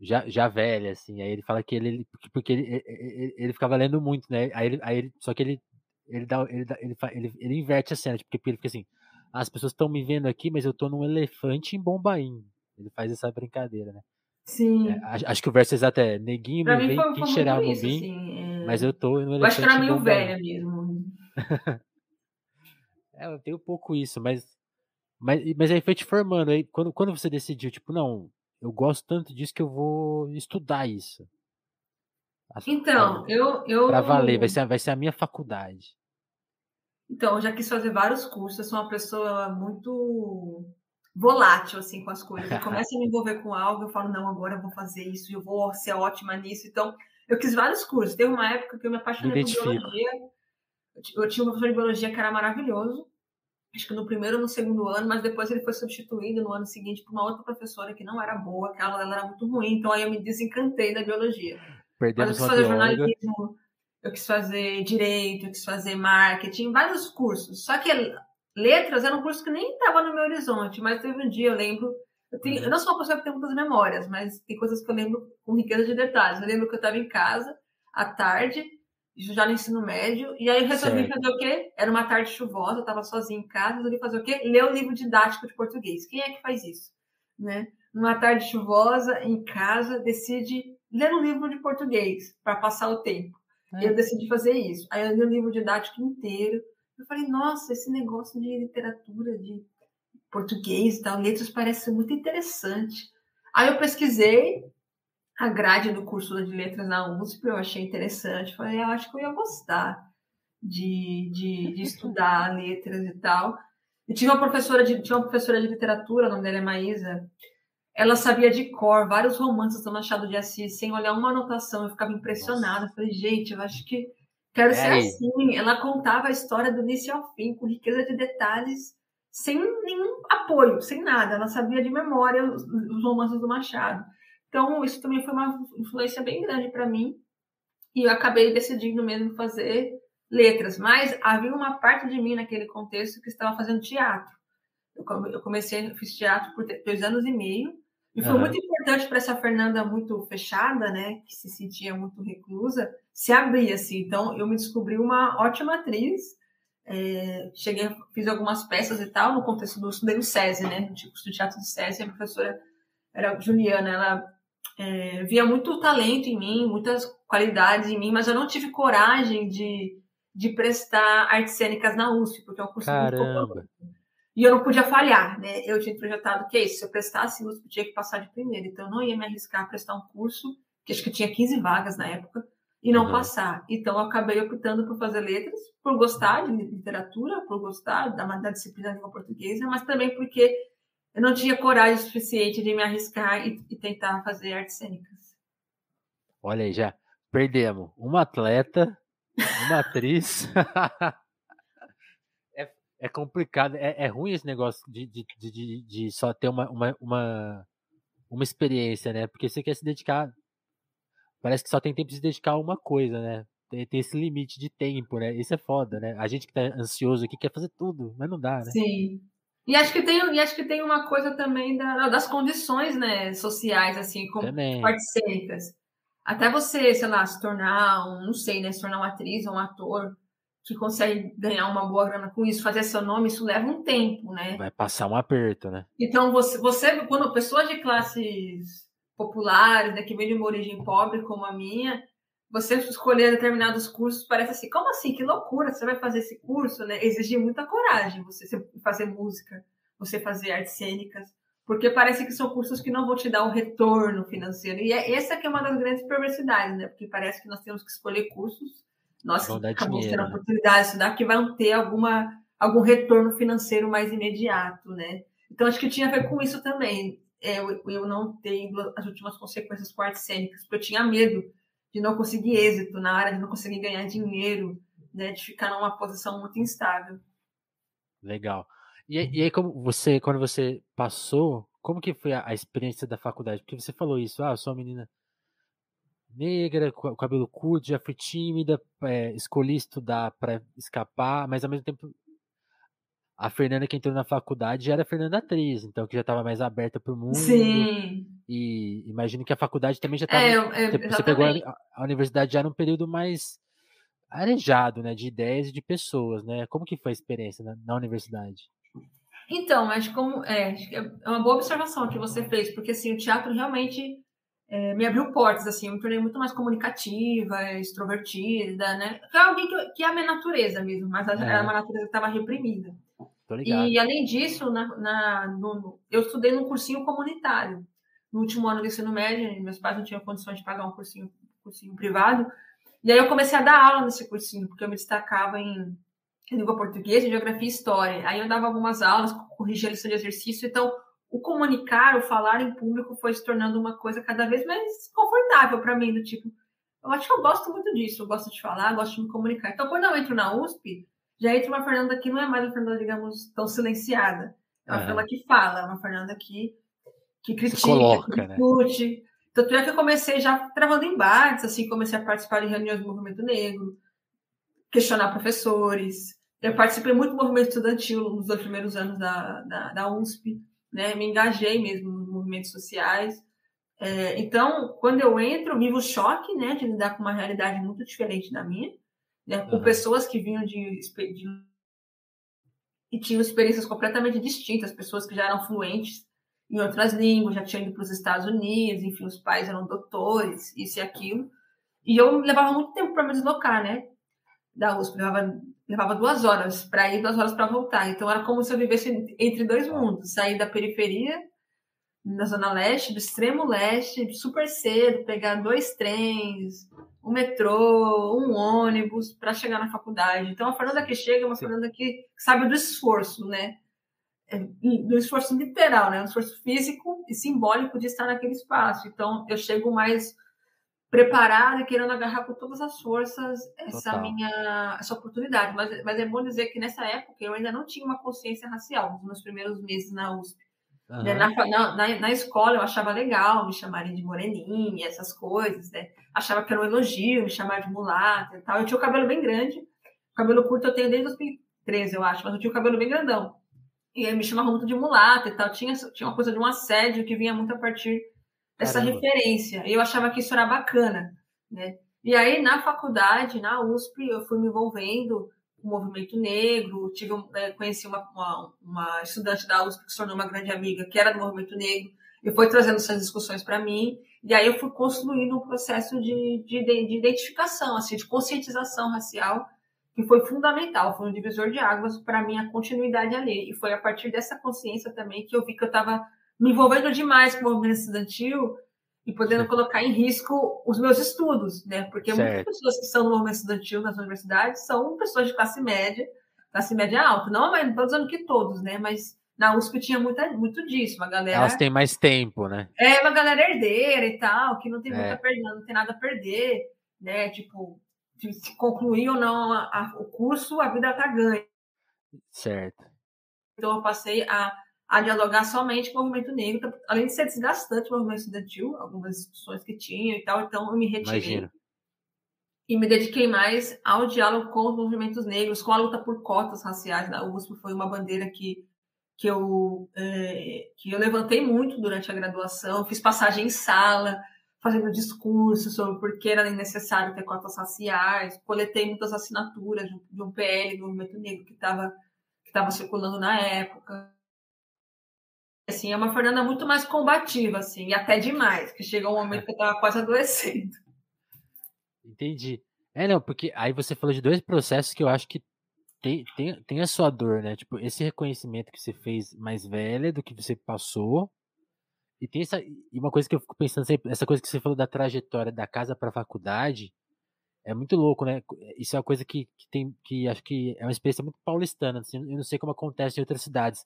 [0.00, 1.22] já, já velha, assim.
[1.22, 2.06] Aí ele fala que ele.
[2.32, 4.50] Porque ele, ele, ele ficava lendo muito, né?
[4.54, 5.62] Aí ele, aí ele, só que ele.
[6.06, 8.84] Ele, dá, ele, dá, ele, ele, ele inverte a cena, tipo, porque ele fica assim.
[9.32, 12.44] As pessoas estão me vendo aqui, mas eu tô num elefante em Bombaim.
[12.78, 14.00] Ele faz essa brincadeira, né?
[14.44, 14.88] Sim.
[14.90, 17.72] É, acho que o verso exato é neguinho pra me vem quem cheirar no bim,
[17.72, 18.66] assim, é...
[18.66, 19.46] mas eu tô no elefante.
[19.46, 21.04] Acho que era meio velha mesmo.
[23.14, 24.54] é, eu tenho um pouco isso, mas
[25.24, 26.50] mas, mas aí foi te formando.
[26.50, 30.86] Aí, quando, quando você decidiu, tipo, não, eu gosto tanto disso que eu vou estudar
[30.86, 31.26] isso.
[32.66, 33.64] Então, eu.
[33.66, 33.86] eu...
[33.86, 35.96] Pra valer, vai ser, vai ser a minha faculdade.
[37.10, 38.58] Então, eu já quis fazer vários cursos.
[38.58, 40.66] Eu sou uma pessoa muito
[41.14, 42.50] volátil, assim, com as coisas.
[42.50, 45.32] Eu começo a me envolver com algo, eu falo, não, agora eu vou fazer isso,
[45.32, 46.66] eu vou ser ótima nisso.
[46.66, 46.96] Então,
[47.28, 48.16] eu quis vários cursos.
[48.16, 50.10] Teve uma época que eu me apaixonei por biologia.
[51.16, 53.06] Eu tinha um professor de biologia que era maravilhoso
[53.74, 56.66] acho que no primeiro ou no segundo ano, mas depois ele foi substituído no ano
[56.66, 59.74] seguinte por uma outra professora que não era boa, que ela, ela era muito ruim,
[59.74, 61.58] então aí eu me desencantei da biologia.
[61.98, 63.56] Perdemos mas eu quis fazer jornalismo,
[64.02, 67.64] eu quis fazer direito, eu quis fazer marketing, vários cursos.
[67.64, 67.90] Só que
[68.56, 71.54] letras era um curso que nem estava no meu horizonte, mas teve um dia, eu
[71.54, 71.92] lembro,
[72.30, 74.90] eu, tenho, eu não sou uma pessoa que tem muitas memórias, mas tem coisas que
[74.90, 76.40] eu lembro com riqueza de detalhes.
[76.40, 77.56] Eu lembro que eu estava em casa,
[77.92, 78.64] à tarde,
[79.16, 81.14] já no ensino médio, e aí eu resolvi certo.
[81.14, 81.72] fazer o quê?
[81.76, 84.40] Era uma tarde chuvosa, eu estava sozinha em casa, resolvi fazer o quê?
[84.44, 86.06] Ler o livro didático de português.
[86.06, 86.90] Quem é que faz isso?
[87.38, 87.68] Né?
[87.92, 93.38] Numa tarde chuvosa, em casa, decide ler um livro de português para passar o tempo.
[93.74, 93.88] É.
[93.88, 94.86] Eu decidi fazer isso.
[94.90, 96.60] Aí eu li o livro didático inteiro,
[96.98, 99.64] Eu falei, nossa, esse negócio de literatura, de
[100.30, 103.10] português e tal, letras parece muito interessante.
[103.54, 104.64] Aí eu pesquisei
[105.38, 108.56] a grade do curso de letras na USP, eu achei interessante.
[108.56, 110.08] Falei, eu acho que eu ia gostar
[110.62, 113.58] de, de, de estudar letras e tal.
[114.08, 117.28] E tinha uma professora de, tinha uma professora de literatura, o nome dela é Maísa.
[117.96, 121.84] Ela sabia de cor vários romances do Machado de Assis, sem olhar uma anotação.
[121.84, 122.88] Eu ficava impressionada.
[122.94, 124.08] Falei, gente, eu acho que
[124.54, 125.00] quero é ser aí.
[125.00, 125.56] assim.
[125.56, 128.94] Ela contava a história do início ao fim, com riqueza de detalhes,
[129.30, 131.34] sem nenhum apoio, sem nada.
[131.34, 134.04] Ela sabia de memória os, os romances do Machado.
[134.48, 137.16] Então, isso também foi uma influência bem grande para mim.
[137.94, 139.92] E eu acabei decidindo mesmo fazer
[140.30, 144.34] letras, mas havia uma parte de mim naquele contexto que estava fazendo teatro.
[144.96, 147.72] Eu comecei, eu fiz teatro por dois anos e meio,
[148.14, 148.40] e foi uhum.
[148.40, 153.72] muito importante para essa Fernanda muito fechada, né, que se sentia muito reclusa, se abrir
[153.72, 154.00] assim.
[154.00, 156.36] Então, eu me descobri uma ótima atriz.
[156.84, 160.88] É, cheguei, fiz algumas peças e tal, no contexto do estudei no SESI, né, no
[160.88, 162.60] curso de teatro do SESI, a professora
[163.14, 164.24] era Juliana, ela
[164.78, 169.48] é, via muito talento em mim, muitas qualidades em mim, mas eu não tive coragem
[169.48, 169.98] de
[170.34, 173.54] de prestar artes cênicas na USP, porque é um curso Caramba.
[173.54, 173.68] muito
[174.34, 175.60] E eu não podia falhar, né?
[175.64, 178.28] Eu tinha projetado que é isso, se eu prestasse USP, eu tinha que passar de
[178.30, 178.66] primeiro.
[178.66, 181.60] Então, eu não ia me arriscar a prestar um curso, que acho que tinha 15
[181.60, 182.44] vagas na época,
[182.84, 183.12] e não uhum.
[183.12, 183.64] passar.
[183.68, 188.50] Então, eu acabei optando por fazer letras, por gostar de literatura, por gostar da, da
[188.50, 190.54] disciplina de língua portuguesa, mas também porque
[191.14, 195.34] eu não tinha coragem suficiente de me arriscar e, e tentar fazer artes cênicas.
[196.42, 196.94] Olha aí, já
[197.32, 198.96] perdemos uma atleta
[199.66, 200.48] uma atriz.
[202.56, 206.70] é, é complicado, é, é ruim esse negócio de, de, de, de só ter uma,
[206.70, 207.66] uma, uma,
[208.30, 209.26] uma experiência, né?
[209.26, 210.32] Porque você quer se dedicar.
[211.44, 213.46] Parece que só tem tempo de se dedicar a uma coisa, né?
[213.68, 215.34] Tem, tem esse limite de tempo, né?
[215.34, 216.16] Isso é foda, né?
[216.18, 218.70] A gente que tá ansioso aqui quer fazer tudo, mas não dá, né?
[218.70, 219.20] Sim.
[219.66, 223.32] E acho que tem, e acho que tem uma coisa também da, das condições né,
[223.34, 224.48] sociais, assim, como
[224.84, 225.74] artes cênicas
[226.24, 229.54] até você, sei lá, se tornar um, não sei, né, se tornar uma atriz ou
[229.54, 230.16] um ator
[230.64, 234.32] que consegue ganhar uma boa grana com isso, fazer seu nome, isso leva um tempo,
[234.32, 234.56] né?
[234.56, 235.84] Vai passar um aperto, né?
[236.00, 241.22] Então, você, você quando pessoas de classes populares, né, que vêm de uma origem pobre
[241.22, 242.02] como a minha,
[242.50, 245.12] você escolher determinados cursos, parece assim, como assim?
[245.12, 247.04] Que loucura, você vai fazer esse curso, né?
[247.04, 248.46] Exige muita coragem você
[248.82, 249.64] fazer música,
[249.98, 251.34] você fazer artes cênicas,
[251.66, 254.78] porque parece que são cursos que não vão te dar um retorno financeiro.
[254.78, 256.86] E é, essa que é uma das grandes perversidades, né?
[256.86, 258.84] Porque parece que nós temos que escolher cursos,
[259.24, 260.28] nós acabamos tendo a né?
[260.28, 265.24] oportunidade de estudar, que vão ter alguma, algum retorno financeiro mais imediato, né?
[265.50, 267.20] Então, acho que tinha a ver com isso também.
[267.44, 271.44] É, eu, eu não ter as últimas consequências com artes cênicas, porque eu tinha medo
[271.92, 275.32] de não conseguir êxito na área, de não conseguir ganhar dinheiro, né?
[275.32, 277.20] De ficar numa posição muito instável.
[278.22, 278.66] Legal.
[279.08, 283.18] E, e aí, como você, quando você passou, como que foi a, a, experiência da
[283.18, 283.62] faculdade?
[283.62, 285.08] Porque você falou isso, ah, eu sou uma menina
[286.34, 291.84] negra, com cabelo curto, já fui tímida, é, escolhi estudar para escapar, mas ao mesmo
[291.84, 292.10] tempo
[293.36, 296.60] a Fernanda que entrou na faculdade já era Fernanda atriz, então que já estava mais
[296.60, 297.34] aberta para o mundo.
[297.34, 298.26] Sim.
[298.48, 300.44] E imagino que a faculdade também já estava.
[300.44, 303.58] É, é, você pegou a, a, universidade já num período mais
[304.30, 306.66] arejado, né, de ideias e de pessoas, né?
[306.68, 308.62] Como que foi a experiência na, na universidade?
[309.50, 313.52] Então, mas como é, é uma boa observação que você fez, porque assim o teatro
[313.52, 314.18] realmente
[314.68, 319.20] é, me abriu portas, assim, eu me tornei muito mais comunicativa, extrovertida, né?
[319.32, 321.32] É alguém que, que é a minha natureza mesmo, mas é.
[321.32, 322.94] era uma natureza que estava reprimida.
[323.92, 327.86] E além disso, na, na no, eu estudei num cursinho comunitário.
[328.32, 331.30] No último ano do ensino médio, meus pais não tinham condições de pagar um cursinho,
[331.62, 332.50] cursinho privado.
[333.02, 335.96] E aí eu comecei a dar aula nesse cursinho, porque eu me destacava em
[336.50, 338.28] língua portuguesa, geografia e história.
[338.28, 340.66] Aí eu dava algumas aulas, corrigia a lição de exercício.
[340.66, 340.92] Então,
[341.30, 345.80] o comunicar, o falar em público foi se tornando uma coisa cada vez mais confortável
[345.80, 346.48] para mim, do tipo,
[347.02, 349.70] eu acho que eu gosto muito disso, eu gosto de falar, gosto de me comunicar.
[349.70, 351.06] Então, quando eu entro na USP,
[351.44, 354.56] já entra uma Fernanda que não é mais uma Fernanda, digamos, tão silenciada.
[354.86, 355.00] É uma.
[355.00, 356.74] Fernanda que fala, é uma Fernanda que,
[357.42, 358.46] que critica, coloca, que né?
[358.46, 359.16] discute.
[359.16, 359.22] Né?
[359.52, 363.06] Tanto é que eu comecei já travando embates, assim, comecei a participar de reuniões do
[363.06, 363.94] movimento negro,
[364.90, 366.40] questionar professores.
[366.62, 371.14] Eu participei muito do movimento estudantil nos dois primeiros anos da, da, da USP, né?
[371.14, 373.38] me engajei mesmo nos movimentos sociais.
[374.00, 377.80] É, então, quando eu entro, eu vivo o choque né, de lidar com uma realidade
[377.80, 378.90] muito diferente da minha,
[379.46, 379.82] né, com uhum.
[379.82, 381.64] pessoas que vinham de, de
[383.12, 386.26] e tinham experiências completamente distintas, pessoas que já eram fluentes
[386.70, 390.76] em outras línguas, já tinham ido para os Estados Unidos, enfim, os pais eram doutores,
[390.76, 391.48] isso e aquilo.
[392.04, 394.08] E eu levava muito tempo para me deslocar, né?
[394.74, 398.08] da USP, levava levava duas horas para ir, duas horas para voltar.
[398.08, 401.38] Então era como se eu vivesse entre dois mundos, sair da periferia,
[402.24, 406.88] na zona leste, do extremo leste, super cedo, pegar dois trens,
[407.24, 410.50] um metrô, um ônibus para chegar na faculdade.
[410.50, 413.78] Então a Fernanda que chega é uma Fernanda que sabe do esforço, né?
[414.46, 416.20] É, do esforço literal, né?
[416.20, 419.08] Um esforço físico e simbólico de estar naquele espaço.
[419.08, 420.36] Então eu chego mais
[421.10, 424.20] preparada e querendo agarrar com todas as forças essa Total.
[424.20, 425.74] minha essa oportunidade.
[425.74, 429.12] Mas, mas é bom dizer que nessa época eu ainda não tinha uma consciência racial,
[429.12, 430.63] nos meus primeiros meses na USP.
[431.08, 431.22] Uhum.
[431.22, 436.08] Na, na, na, na, escola eu achava legal me chamarem de moreninha, essas coisas, né?
[436.32, 438.78] Achava que era um elogio me chamar de mulata e tal.
[438.78, 442.42] Eu tinha o cabelo bem grande, o cabelo curto eu tenho desde 2013, eu acho,
[442.42, 443.54] mas eu tinha o cabelo bem grandão.
[444.16, 445.70] E aí me chamavam muito de mulata e tal.
[445.70, 448.22] Tinha, tinha uma coisa de um assédio que vinha muito a partir
[448.78, 449.20] essa Caramba.
[449.20, 449.82] referência.
[449.86, 451.32] Eu achava que isso era bacana,
[451.70, 451.98] né?
[452.22, 455.50] E aí, na faculdade, na USP, eu fui me envolvendo
[455.84, 460.34] o movimento negro, tive, é, conheci uma, uma, uma, estudante da USP que se tornou
[460.34, 464.18] uma grande amiga, que era do movimento negro, e foi trazendo essas discussões para mim,
[464.42, 469.68] e aí eu fui construindo um processo de, de, de identificação, assim, de conscientização racial,
[470.14, 473.70] que foi fundamental, foi um divisor de águas para a minha continuidade ali.
[473.70, 476.24] E foi a partir dessa consciência também que eu vi que eu estava
[476.60, 478.76] me envolvendo demais com o movimento estudantil
[479.26, 482.02] e podendo colocar em risco os meus estudos, né?
[482.04, 482.54] Porque certo.
[482.54, 486.26] muitas pessoas que estão no movimento estudantil nas universidades são pessoas de classe média,
[486.70, 487.50] classe média alta.
[487.50, 488.98] Não, mas não estou dizendo que todos, né?
[488.98, 491.58] Mas na USP tinha muita, muito disso, uma galera.
[491.58, 492.88] Elas têm mais tempo, né?
[492.98, 495.32] É, uma galera herdeira e tal, que não tem é.
[495.32, 496.82] a perder, não tem nada a perder,
[497.20, 497.48] né?
[497.48, 497.98] Tipo,
[498.38, 501.64] se concluir ou não a, a, o curso, a vida tá ganha.
[502.50, 503.04] Certo.
[503.78, 504.76] Então eu passei a
[505.14, 509.36] a dialogar somente com o movimento negro, além de ser desgastante o movimento estudantil, algumas
[509.36, 511.38] discussões que tinha e tal, então eu me retirei.
[511.38, 511.72] Imagina.
[512.88, 516.82] E me dediquei mais ao diálogo com os movimentos negros, com a luta por cotas
[516.82, 518.84] raciais na USP, foi uma bandeira que,
[519.36, 524.42] que, eu, é, que eu levantei muito durante a graduação, fiz passagem em sala,
[524.82, 530.50] fazendo discurso sobre por que era necessário ter cotas raciais, coletei muitas assinaturas de um
[530.50, 532.12] PL do movimento negro que estava
[532.64, 534.34] que estava circulando na época
[535.86, 539.72] assim, é uma Fernanda muito mais combativa, assim, até demais, que chegou um momento que
[539.72, 540.96] eu tava quase adoecendo.
[542.24, 542.82] Entendi.
[543.14, 545.62] É, não, porque aí você falou de dois processos que eu acho que
[546.20, 547.76] tem, tem, tem a sua dor, né?
[547.76, 551.50] Tipo, esse reconhecimento que você fez mais velha do que você passou.
[552.40, 552.80] E tem essa.
[552.80, 555.70] E uma coisa que eu fico pensando sempre, essa coisa que você falou da trajetória
[555.70, 557.12] da casa para faculdade,
[557.84, 558.62] é muito louco, né?
[558.96, 560.16] Isso é uma coisa que, que tem.
[560.24, 562.20] que acho que é uma experiência muito paulistana.
[562.20, 564.04] Assim, eu não sei como acontece em outras cidades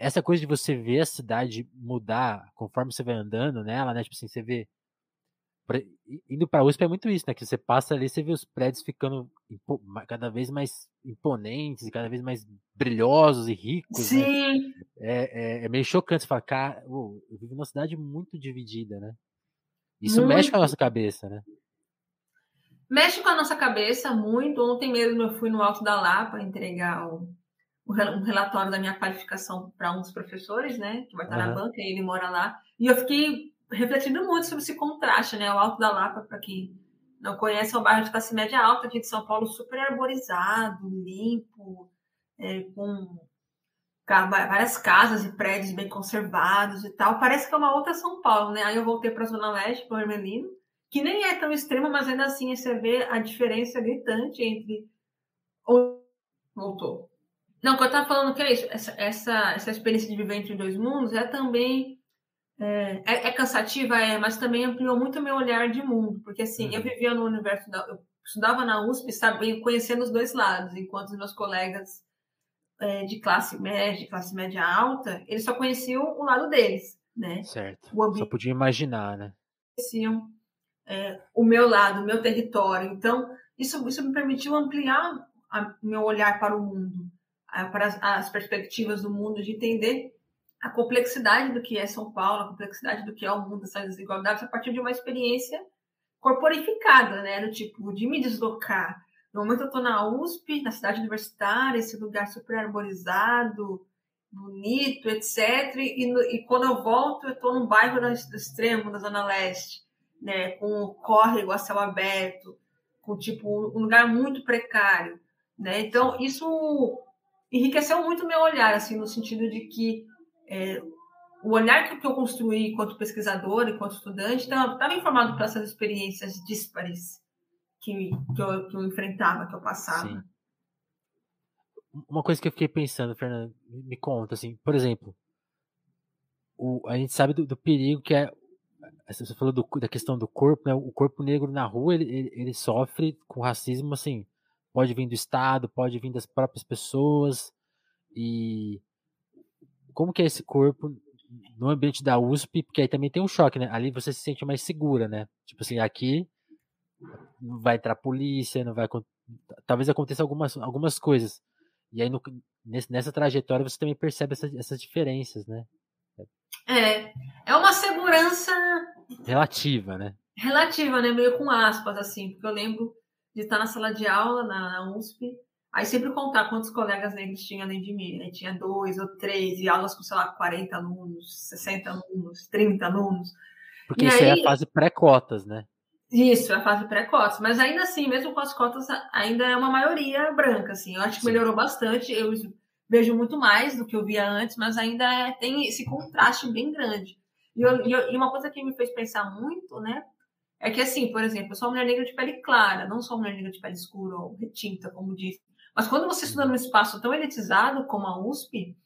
[0.00, 4.02] essa coisa de você ver a cidade mudar conforme você vai andando nela, né?
[4.02, 4.66] Tipo assim, você vê.
[6.28, 7.34] Indo para USP é muito isso, né?
[7.34, 9.30] Que você passa ali, você vê os prédios ficando
[10.08, 14.10] cada vez mais imponentes, cada vez mais brilhosos e ricos.
[14.10, 14.24] Né?
[14.24, 14.58] Sim.
[14.58, 14.74] Né?
[14.98, 19.14] É, é, é, meio chocante você falar, cara, eu vivo numa cidade muito dividida, né?
[20.00, 20.34] Isso muito.
[20.34, 21.42] mexe com a nossa cabeça, né?
[22.88, 24.62] Mexe com a nossa cabeça muito.
[24.62, 27.28] Ontem mesmo eu fui no Alto da Lapa entregar o
[27.90, 31.02] um relatório da minha qualificação para um dos professores, né?
[31.08, 31.46] Que vai estar uhum.
[31.46, 32.60] na banca e ele mora lá.
[32.78, 35.52] E eu fiquei refletindo muito sobre esse contraste, né?
[35.52, 36.78] O Alto da Lapa, para quem
[37.20, 40.88] não conhece, é um bairro de classe média alta aqui de São Paulo, super arborizado,
[40.88, 41.90] limpo,
[42.38, 43.18] é, com
[44.06, 47.20] várias casas e prédios bem conservados e tal.
[47.20, 48.62] Parece que é uma outra São Paulo, né?
[48.62, 50.48] Aí eu voltei para a Zona Leste, para o Hermelino,
[50.90, 54.88] que nem é tão extrema, mas ainda assim você vê a diferença gritante entre.
[56.54, 57.09] Voltou
[57.62, 60.34] não, o que eu estava falando que é isso, essa, essa, essa experiência de viver
[60.34, 62.00] entre dois mundos é também
[62.58, 66.42] é, é, é, cansativa, é, mas também ampliou muito o meu olhar de mundo, porque
[66.42, 66.74] assim, uhum.
[66.74, 71.08] eu vivia no universo, da, eu estudava na USP, sabe, conhecendo os dois lados, enquanto
[71.08, 72.02] os meus colegas
[72.80, 77.42] é, de classe média, de classe média alta, eles só conheciam o lado deles, né?
[77.42, 79.32] Certo, só podia imaginar, né?
[79.76, 80.30] Conheciam
[80.86, 85.28] é, o meu lado, o meu território, então isso, isso me permitiu ampliar
[85.82, 87.10] o meu olhar para o mundo
[87.72, 90.14] para as perspectivas do mundo, de entender
[90.60, 93.86] a complexidade do que é São Paulo, a complexidade do que é o mundo, essas
[93.86, 95.60] desigualdades, a partir de uma experiência
[96.20, 97.40] corporificada, né?
[97.40, 99.02] Do tipo, de me deslocar.
[99.32, 103.86] No momento eu estou na USP, na cidade universitária, esse lugar super arborizado,
[104.30, 105.74] bonito, etc.
[105.76, 109.82] E, e quando eu volto, eu estou num bairro do extremo, da Zona Leste,
[110.20, 110.50] né?
[110.52, 112.56] Com o córrego a céu aberto,
[113.00, 115.18] com tipo um lugar muito precário,
[115.58, 115.80] né?
[115.80, 117.02] Então, isso
[117.50, 120.06] enriqueceu muito meu olhar, assim, no sentido de que
[120.48, 120.80] é,
[121.42, 127.20] o olhar que eu construí enquanto pesquisador, enquanto estudante, estava informado por essas experiências díspares
[127.80, 130.08] que, que, eu, que eu enfrentava, que eu passava.
[130.08, 130.22] Sim.
[132.08, 135.14] uma coisa que eu fiquei pensando, Fernando, me conta, assim, por exemplo,
[136.56, 138.30] o, a gente sabe do, do perigo que é
[139.08, 140.74] você falou do, da questão do corpo, né?
[140.74, 144.24] O corpo negro na rua, ele, ele, ele, sofre com racismo, assim,
[144.72, 147.52] pode vir do Estado, pode vir das próprias pessoas,
[148.14, 148.80] e
[149.92, 150.94] como que é esse corpo
[151.56, 153.68] no ambiente da USP, porque aí também tem um choque, né?
[153.70, 155.28] Ali você se sente mais segura, né?
[155.46, 156.28] Tipo assim, aqui
[157.40, 158.88] não vai entrar polícia, não vai
[159.66, 161.40] talvez aconteça algumas, algumas coisas.
[161.92, 162.20] E aí no,
[162.64, 165.64] nessa trajetória você também percebe essa, essas diferenças, né?
[166.66, 167.12] É,
[167.46, 168.52] é uma segurança
[169.24, 170.14] relativa, né?
[170.36, 171.12] Relativa, né?
[171.12, 172.94] Meio com aspas, assim, porque eu lembro
[173.34, 175.36] de estar na sala de aula na USP,
[175.72, 178.30] aí sempre contar quantos colegas negros tinha além de mim, né?
[178.30, 183.32] Tinha dois ou três, e aulas com, sei lá, 40 alunos, 60 alunos, 30 alunos.
[183.86, 185.64] Porque e isso aí, é a fase pré-cotas, né?
[186.12, 187.38] Isso, é a fase pré-cotas.
[187.40, 190.96] Mas ainda assim, mesmo com as cotas, ainda é uma maioria branca, assim.
[190.96, 192.12] Eu acho que melhorou bastante.
[192.12, 192.32] Eu
[192.88, 196.72] vejo muito mais do que eu via antes, mas ainda é, tem esse contraste bem
[196.72, 197.16] grande.
[197.54, 200.02] E, eu, e, uma coisa que me fez pensar muito, né,
[200.60, 203.16] é que assim, por exemplo, eu sou uma mulher negra de pele clara, não sou
[203.16, 205.40] uma mulher negra de pele escura ou retinta, como disse.
[205.74, 208.76] Mas quando você estuda num espaço tão elitizado como a USP,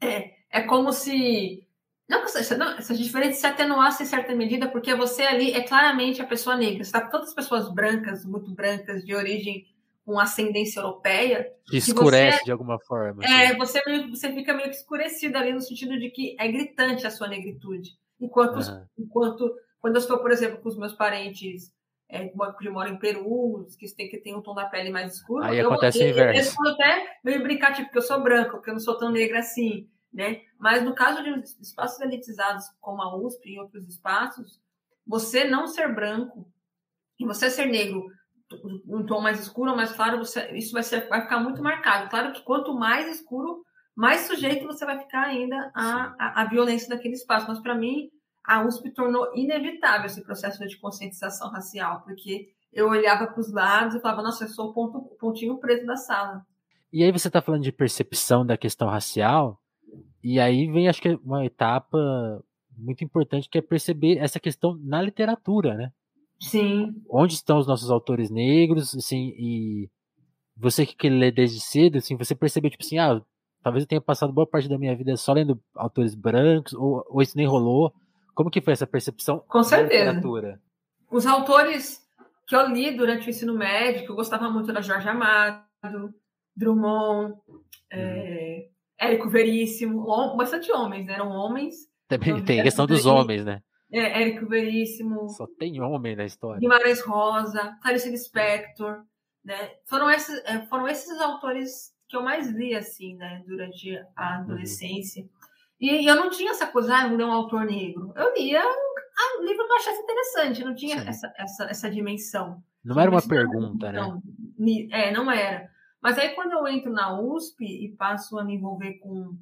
[0.00, 1.66] é, é como se
[2.08, 6.22] não essa, não, essa diferença se atenuasse em certa medida, porque você ali é claramente
[6.22, 6.84] a pessoa negra.
[6.84, 9.66] Você está com todas as pessoas brancas, muito brancas, de origem
[10.04, 11.52] com ascendência europeia.
[11.66, 13.24] Que escurece você, de alguma forma.
[13.24, 13.58] É, assim.
[13.58, 17.26] você, você fica meio que escurecido ali no sentido de que é gritante a sua
[17.26, 17.98] negritude.
[18.20, 18.86] Enquanto, uhum.
[18.96, 19.52] enquanto
[19.86, 21.72] quando eu estou, por exemplo, com os meus parentes
[22.08, 25.44] é, que moram em Peru, que tem que tem um tom da pele mais escuro.
[25.44, 26.56] Aí eu, acontece eu, o inverso.
[26.58, 29.38] Eu até meio brincar, tipo, que eu sou branca, porque eu não sou tão negra
[29.38, 30.40] assim, né?
[30.58, 31.30] Mas no caso de
[31.62, 34.60] espaços elitizados como a USP e outros espaços,
[35.06, 36.52] você não ser branco
[37.16, 38.08] e você ser negro
[38.88, 42.10] um tom mais escuro ou mais claro, você, isso vai, ser, vai ficar muito marcado.
[42.10, 46.88] Claro que quanto mais escuro, mais sujeito você vai ficar ainda à, à, à violência
[46.88, 47.46] daquele espaço.
[47.46, 48.10] Mas, para mim,
[48.46, 53.94] a USP tornou inevitável esse processo de conscientização racial, porque eu olhava para os lados
[53.94, 56.46] e falava, nossa, eu sou o ponto, pontinho preto da sala.
[56.92, 59.60] E aí você está falando de percepção da questão racial,
[60.22, 61.98] e aí vem, acho que, uma etapa
[62.76, 65.92] muito importante que é perceber essa questão na literatura, né?
[66.40, 66.94] Sim.
[67.08, 69.90] Onde estão os nossos autores negros, assim, e
[70.56, 73.20] você que lê desde cedo, assim, você percebeu, tipo assim, ah,
[73.62, 77.22] talvez eu tenha passado boa parte da minha vida só lendo autores brancos, ou, ou
[77.22, 77.92] isso nem rolou.
[78.36, 80.04] Como que foi essa percepção Com certeza.
[80.04, 80.60] literatura?
[81.10, 82.00] Os autores
[82.46, 85.64] que eu li durante o ensino médio, que eu gostava muito da Jorge Amado,
[86.54, 87.60] Drummond, uhum.
[87.90, 88.68] é,
[88.98, 91.14] Érico Veríssimo, bastante homens, né?
[91.14, 91.74] Eram homens.
[92.06, 93.62] Também tem a questão dos homens, né?
[93.92, 95.28] é, Érico Veríssimo.
[95.30, 96.60] Só tem homem na história.
[96.60, 99.02] Guimarães Rosa, Clarice Lispector,
[99.44, 99.72] né?
[99.86, 103.42] Foram esses, é, foram esses autores que eu mais li, assim, né?
[103.46, 104.42] Durante a uhum.
[104.42, 105.22] adolescência.
[105.22, 105.28] Uhum.
[105.80, 108.12] E, eu não tinha essa coisa, ah, ler um autor negro.
[108.16, 108.62] Eu lia
[109.38, 112.62] um livro que eu achasse interessante, não tinha essa, essa, essa dimensão.
[112.84, 114.00] Não era uma pergunta, né?
[114.00, 114.22] Não,
[114.90, 115.70] é, não era.
[116.00, 119.36] Mas aí quando eu entro na USP e passo a me envolver com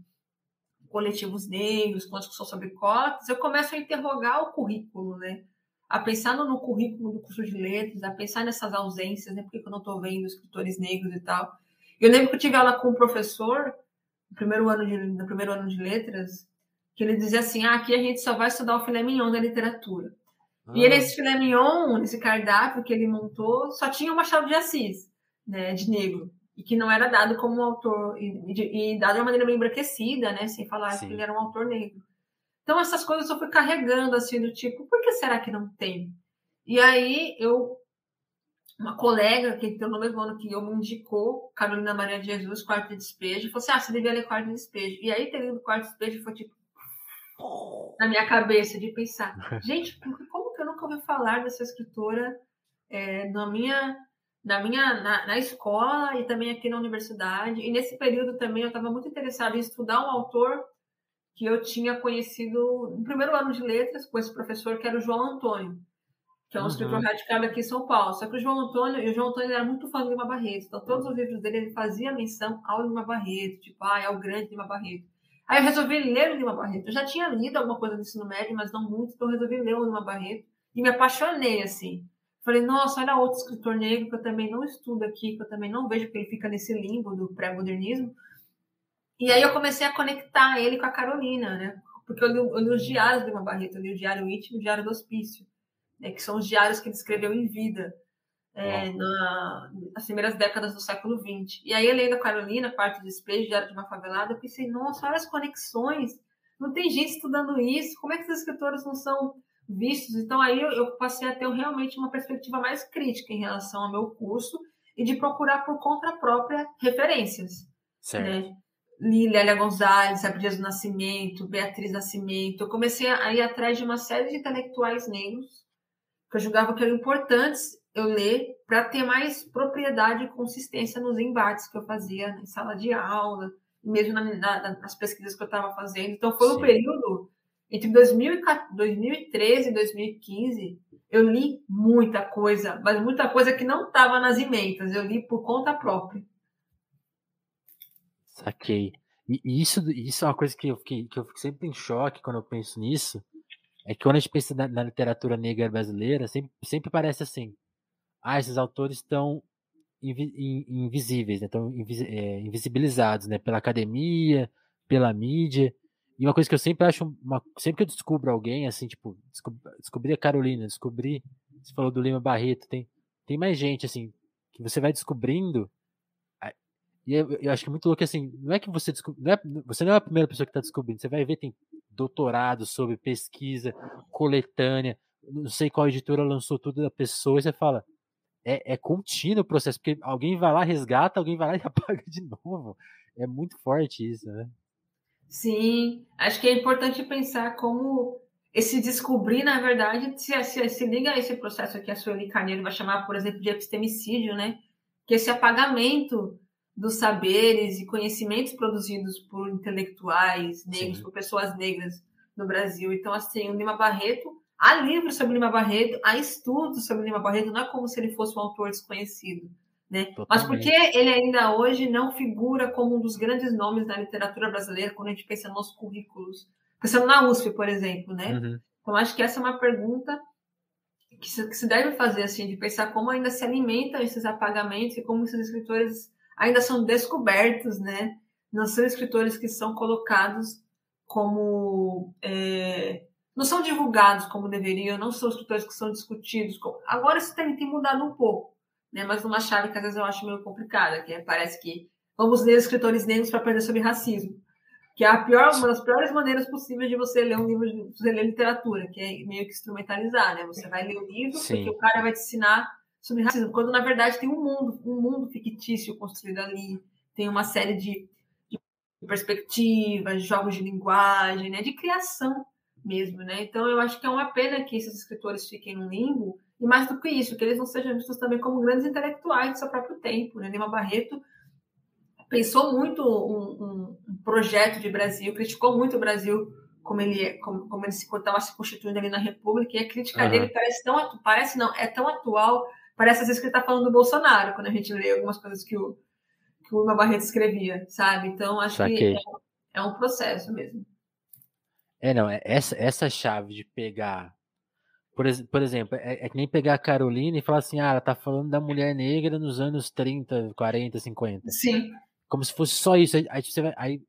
[0.88, 5.42] coletivos negros, com a discussão sobre cotas, eu começo a interrogar o currículo, né?
[5.88, 9.42] A pensar no, no currículo do curso de letras, a pensar nessas ausências, né?
[9.42, 11.58] Por que eu não estou vendo escritores negros e tal?
[12.00, 13.74] Eu lembro que eu tive aula com um professor,
[14.30, 16.46] no primeiro ano de, no primeiro ano de letras,
[16.94, 19.40] que ele dizia assim, ah, aqui a gente só vai estudar o filé mignon da
[19.40, 20.14] literatura.
[20.66, 20.72] Ah.
[20.74, 24.54] E ele, esse filé mignon, esse cardápio que ele montou, só tinha o Machado de
[24.54, 25.10] Assis,
[25.46, 29.24] né, de negro e que não era dado como autor, e, e dado de uma
[29.24, 30.46] maneira bem embranquecida, né?
[30.46, 31.08] Sem falar Sim.
[31.08, 32.00] que ele era um autor negro.
[32.62, 36.10] Então, essas coisas eu fui carregando, assim, do tipo, por que será que não tem?
[36.66, 37.76] E aí, eu,
[38.78, 42.62] uma colega que entrou no mesmo ano que eu me indicou, Carolina Maria de Jesus,
[42.62, 44.98] Quarto de Despejo, falou assim, ah, você devia ler Quarto de Despejo.
[45.00, 46.54] E aí, ter lido Quarto de Despejo foi tipo,
[47.98, 49.98] na minha cabeça, de pensar, gente,
[50.30, 52.38] como que eu nunca ouvi falar dessa escritora
[52.90, 53.96] é, na minha
[54.44, 57.62] na minha na, na, escola e também aqui na universidade.
[57.62, 60.62] E nesse período também eu estava muito interessada em estudar um autor
[61.34, 65.00] que eu tinha conhecido no primeiro ano de letras com esse professor que era o
[65.00, 65.78] João Antônio,
[66.54, 66.70] que é um uhum.
[66.70, 68.12] escritor radicado aqui em São Paulo.
[68.12, 70.66] Só que o João Antônio, e o João Antônio era muito fã do Lima Barreto,
[70.66, 74.20] então todos os livros dele ele fazia menção ao Lima Barreto, tipo, ah, é o
[74.20, 75.04] grande Lima Barreto.
[75.48, 76.86] Aí eu resolvi ler o Lima Barreto.
[76.86, 79.56] Eu já tinha lido alguma coisa do ensino médio, mas não muito, então eu resolvi
[79.56, 82.06] ler o Lima Barreto e me apaixonei assim.
[82.44, 85.72] Falei, nossa, olha outro escritor negro que eu também não estudo aqui, que eu também
[85.72, 88.14] não vejo, porque ele fica nesse limbo do pré-modernismo.
[89.18, 91.82] E aí eu comecei a conectar ele com a Carolina, né?
[92.06, 94.56] Porque eu li, eu li os diários de uma Barreto, eu li o Diário Íntimo
[94.56, 95.44] e o Diário do Hospício,
[95.98, 96.12] né?
[96.12, 97.92] que são os diários que ele escreveu em vida.
[98.54, 101.60] é, na, nas primeiras décadas do século XX.
[101.64, 105.06] E aí, além da Carolina, parte do despejo, Diário de uma Favelada, eu pensei, nossa,
[105.06, 106.12] olha as conexões,
[106.58, 109.34] não tem gente estudando isso, como é que esses escritores não são
[109.68, 110.14] vistos?
[110.14, 113.90] Então, aí eu, eu passei a ter realmente uma perspectiva mais crítica em relação ao
[113.90, 114.56] meu curso
[114.96, 117.66] e de procurar por conta própria referências.
[118.00, 118.24] Certo.
[118.24, 118.56] Né?
[119.00, 122.62] Li Lélia Gonzalez, Abdias do Nascimento, Beatriz Nascimento.
[122.62, 125.63] Eu comecei a ir atrás de uma série de intelectuais negros
[126.34, 131.16] que eu julgava que eram importantes eu ler para ter mais propriedade e consistência nos
[131.16, 133.52] embates que eu fazia em sala de aula,
[133.84, 136.10] mesmo na, na, nas pesquisas que eu estava fazendo.
[136.10, 136.56] Então, foi Sim.
[136.56, 137.30] um período
[137.70, 140.80] entre 2013 e 2015.
[141.08, 144.92] Eu li muita coisa, mas muita coisa que não estava nas emendas.
[144.92, 146.20] Eu li por conta própria.
[148.24, 148.92] Saquei.
[149.28, 152.20] E isso, isso é uma coisa que eu, fiquei, que eu fico sempre em choque
[152.20, 153.24] quando eu penso nisso.
[153.86, 157.54] É que quando a gente pensa na, na literatura negra brasileira, sempre, sempre parece assim
[158.24, 159.42] ah, esses autores estão
[160.02, 161.46] invisíveis, né?
[161.46, 161.72] estão
[162.06, 163.38] é, invisibilizados né?
[163.38, 164.50] pela academia,
[164.88, 165.74] pela mídia.
[166.18, 169.16] E uma coisa que eu sempre acho, uma, sempre que eu descubro alguém, assim, tipo,
[169.78, 171.22] descobri, a Carolina, descobri,
[171.62, 172.88] você falou do Lima Barreto, tem,
[173.26, 174.12] tem mais gente, assim,
[174.52, 175.70] que você vai descobrindo.
[177.06, 179.32] E eu, eu acho que é muito louco, assim, não é que você descobre, não
[179.32, 181.54] é, você não é a primeira pessoa que está descobrindo, você vai ver, tem
[181.94, 183.72] doutorado sobre pesquisa,
[184.10, 187.84] coletânea, não sei qual editora lançou tudo da pessoa, e você fala,
[188.44, 192.02] é, é contínuo o processo, porque alguém vai lá, resgata, alguém vai lá e apaga
[192.06, 192.76] de novo.
[193.16, 194.48] É muito forte isso, né?
[195.28, 198.20] Sim, acho que é importante pensar como
[198.52, 202.62] esse descobrir, na verdade, se, se, se liga a esse processo que a Sueli Carneiro
[202.62, 204.58] vai chamar, por exemplo, de epistemicídio, né?
[205.06, 206.38] Que esse apagamento
[206.76, 211.02] dos saberes e conhecimentos produzidos por intelectuais negros, Sim.
[211.02, 212.02] por pessoas negras
[212.36, 212.92] no Brasil.
[212.92, 217.50] Então, assim, o Lima Barreto Há livros sobre Lima Barreto, há estudos sobre Lima Barreto,
[217.50, 219.50] não é como se ele fosse um autor desconhecido.
[219.90, 220.14] Né?
[220.28, 224.94] Mas porque ele ainda hoje não figura como um dos grandes nomes da literatura brasileira
[224.94, 226.48] quando a gente pensa nos currículos?
[226.80, 228.32] Pensando na USP, por exemplo, né?
[228.32, 228.58] Uhum.
[228.80, 230.18] Então, acho que essa é uma pergunta
[231.20, 234.96] que se, que se, deve fazer, assim, de pensar como ainda se alimentam esses apagamentos
[234.96, 238.18] e como esses escritores ainda são descobertos, né?
[238.52, 240.62] Não são escritores que são colocados
[241.06, 243.04] como é,
[243.36, 246.58] não são divulgados como deveriam, não são escritores que são discutidos.
[246.58, 246.78] Como...
[246.86, 248.54] Agora isso tem, tem mudado um pouco,
[248.92, 249.04] né?
[249.04, 252.44] mas numa chave que às vezes eu acho meio complicada, que é, parece que vamos
[252.44, 254.40] ler escritores negros para aprender sobre racismo,
[254.94, 257.98] que é a pior, uma das piores maneiras possíveis de você ler um livro, de
[257.98, 260.46] você ler literatura, que é meio que instrumentalizar, né?
[260.46, 261.56] Você vai ler o livro Sim.
[261.56, 262.70] porque o cara vai te ensinar
[263.04, 266.82] sobre racismo, quando na verdade tem um mundo, um mundo fictício construído ali,
[267.14, 268.08] tem uma série de,
[268.48, 268.58] de
[269.06, 271.60] perspectivas, jogos de linguagem, né?
[271.60, 272.46] De criação
[272.82, 273.42] mesmo, né?
[273.42, 276.88] Então eu acho que é uma pena que esses escritores fiquem no limbo, e mais
[276.88, 279.96] do que isso, que eles não sejam vistos também como grandes intelectuais do seu próprio
[279.96, 280.48] tempo, né?
[280.48, 281.20] Lima Barreto
[282.30, 286.50] pensou muito um, um, projeto de Brasil, criticou muito o Brasil
[286.82, 290.24] como ele como, como ele se estava se constituindo ali na República, e a crítica
[290.24, 290.30] uhum.
[290.30, 293.84] dele parece tão parece não, é tão atual, parece às vezes que ele está falando
[293.84, 295.98] do Bolsonaro, quando a gente lê algumas coisas que o
[296.66, 298.28] que o Barreto escrevia, sabe?
[298.28, 298.96] Então acho Saquei.
[298.96, 299.20] que é,
[299.74, 300.84] é um processo mesmo.
[302.00, 304.34] É, não, é essa, essa chave de pegar.
[305.14, 308.00] Por, por exemplo, é, é, que nem pegar a Carolina e falar assim: ah, ela
[308.00, 311.50] tá falando da mulher negra nos anos 30, 40, 50.
[311.50, 311.92] Sim.
[312.28, 313.16] Como se fosse só isso.
[313.16, 313.74] Aí, aí você vai.
[313.76, 314.02] Aí,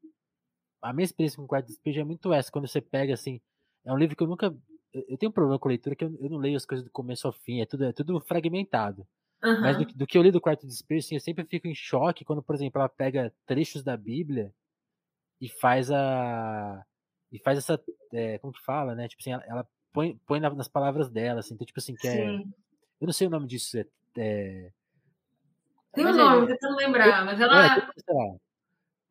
[0.82, 2.52] a minha experiência com o quarto despejo é muito essa.
[2.52, 3.40] Quando você pega assim.
[3.86, 4.54] É um livro que eu nunca.
[5.08, 7.28] Eu tenho um problema com leitura que eu, eu não leio as coisas do começo
[7.28, 7.62] ao fim.
[7.62, 9.06] É tudo, é tudo fragmentado.
[9.44, 9.62] Uhum.
[9.62, 12.24] Mas do, do, que eu li do quarto despejo, assim, eu sempre fico em choque
[12.24, 14.54] quando, por exemplo, ela pega trechos da Bíblia
[15.42, 16.84] e faz a
[17.32, 17.82] e faz essa.
[18.14, 19.08] É, como que fala, né?
[19.08, 22.36] Tipo assim, ela, ela põe, põe nas palavras dela, assim, então, tipo assim, que é.
[22.36, 23.78] Eu não sei o nome disso.
[23.78, 23.86] É,
[24.18, 24.72] é
[25.94, 27.66] Tem um nome, é, tentando lembrar, mas ela.
[27.66, 28.42] É, tipo,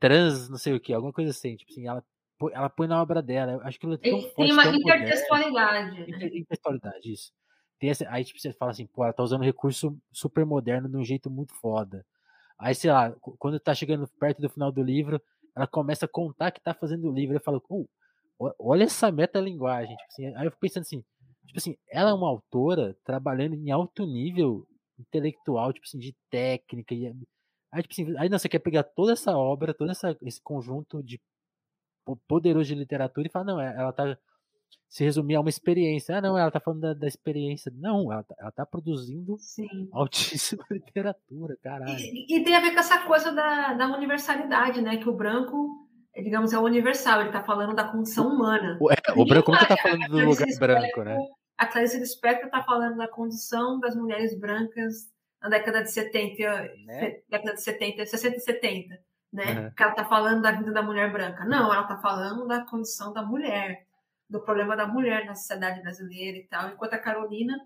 [0.00, 2.04] trans, não sei o que, alguma coisa assim, tipo assim, ela
[2.52, 3.52] ela põe na obra dela.
[3.52, 6.00] Eu acho que ela é tão Tem uma intertextualidade.
[6.00, 6.26] Né?
[6.26, 7.32] Intertextualidade, isso.
[7.78, 10.96] Tem essa, aí tipo, você fala assim, pô, ela tá usando recurso super moderno de
[10.96, 12.04] um jeito muito foda.
[12.58, 15.20] Aí, sei lá, quando tá chegando perto do final do livro,
[15.56, 17.36] ela começa a contar que tá fazendo o livro.
[17.36, 17.86] Eu falo, oh,
[18.58, 19.96] olha essa metalinguagem.
[19.96, 21.04] Tipo assim, aí eu fico pensando assim,
[21.46, 24.66] tipo assim, ela é uma autora trabalhando em alto nível
[24.98, 26.94] intelectual, tipo assim, de técnica.
[26.94, 27.06] E,
[27.72, 31.02] aí, tipo assim, aí não, você quer pegar toda essa obra, todo essa, esse conjunto
[31.02, 31.20] de
[32.28, 34.16] poderoso de literatura e falar, não, é, ela tá
[34.88, 36.16] se resumir a uma experiência.
[36.16, 37.72] Ah, não, ela tá falando da, da experiência.
[37.74, 39.88] Não, ela tá, ela tá produzindo Sim.
[39.92, 41.98] altíssima literatura, caralho.
[41.98, 44.96] E, e, tem a ver com essa coisa da, da universalidade, né?
[44.98, 45.84] Que o branco
[46.22, 48.78] digamos, é o universal, ele está falando da condição humana.
[48.80, 51.18] O, é, o branco nunca está falando do lugar branco, né?
[51.58, 57.18] A Clarice Lispector está falando da condição das mulheres brancas na década de 70, né?
[57.28, 58.98] década de 70, 60 e 70,
[59.34, 59.60] né?
[59.60, 59.70] Uhum.
[59.72, 61.44] Que ela está falando da vida da mulher branca.
[61.44, 63.84] Não, ela está falando da condição da mulher,
[64.30, 66.68] do problema da mulher na sociedade brasileira e tal.
[66.68, 67.58] Enquanto a Carolina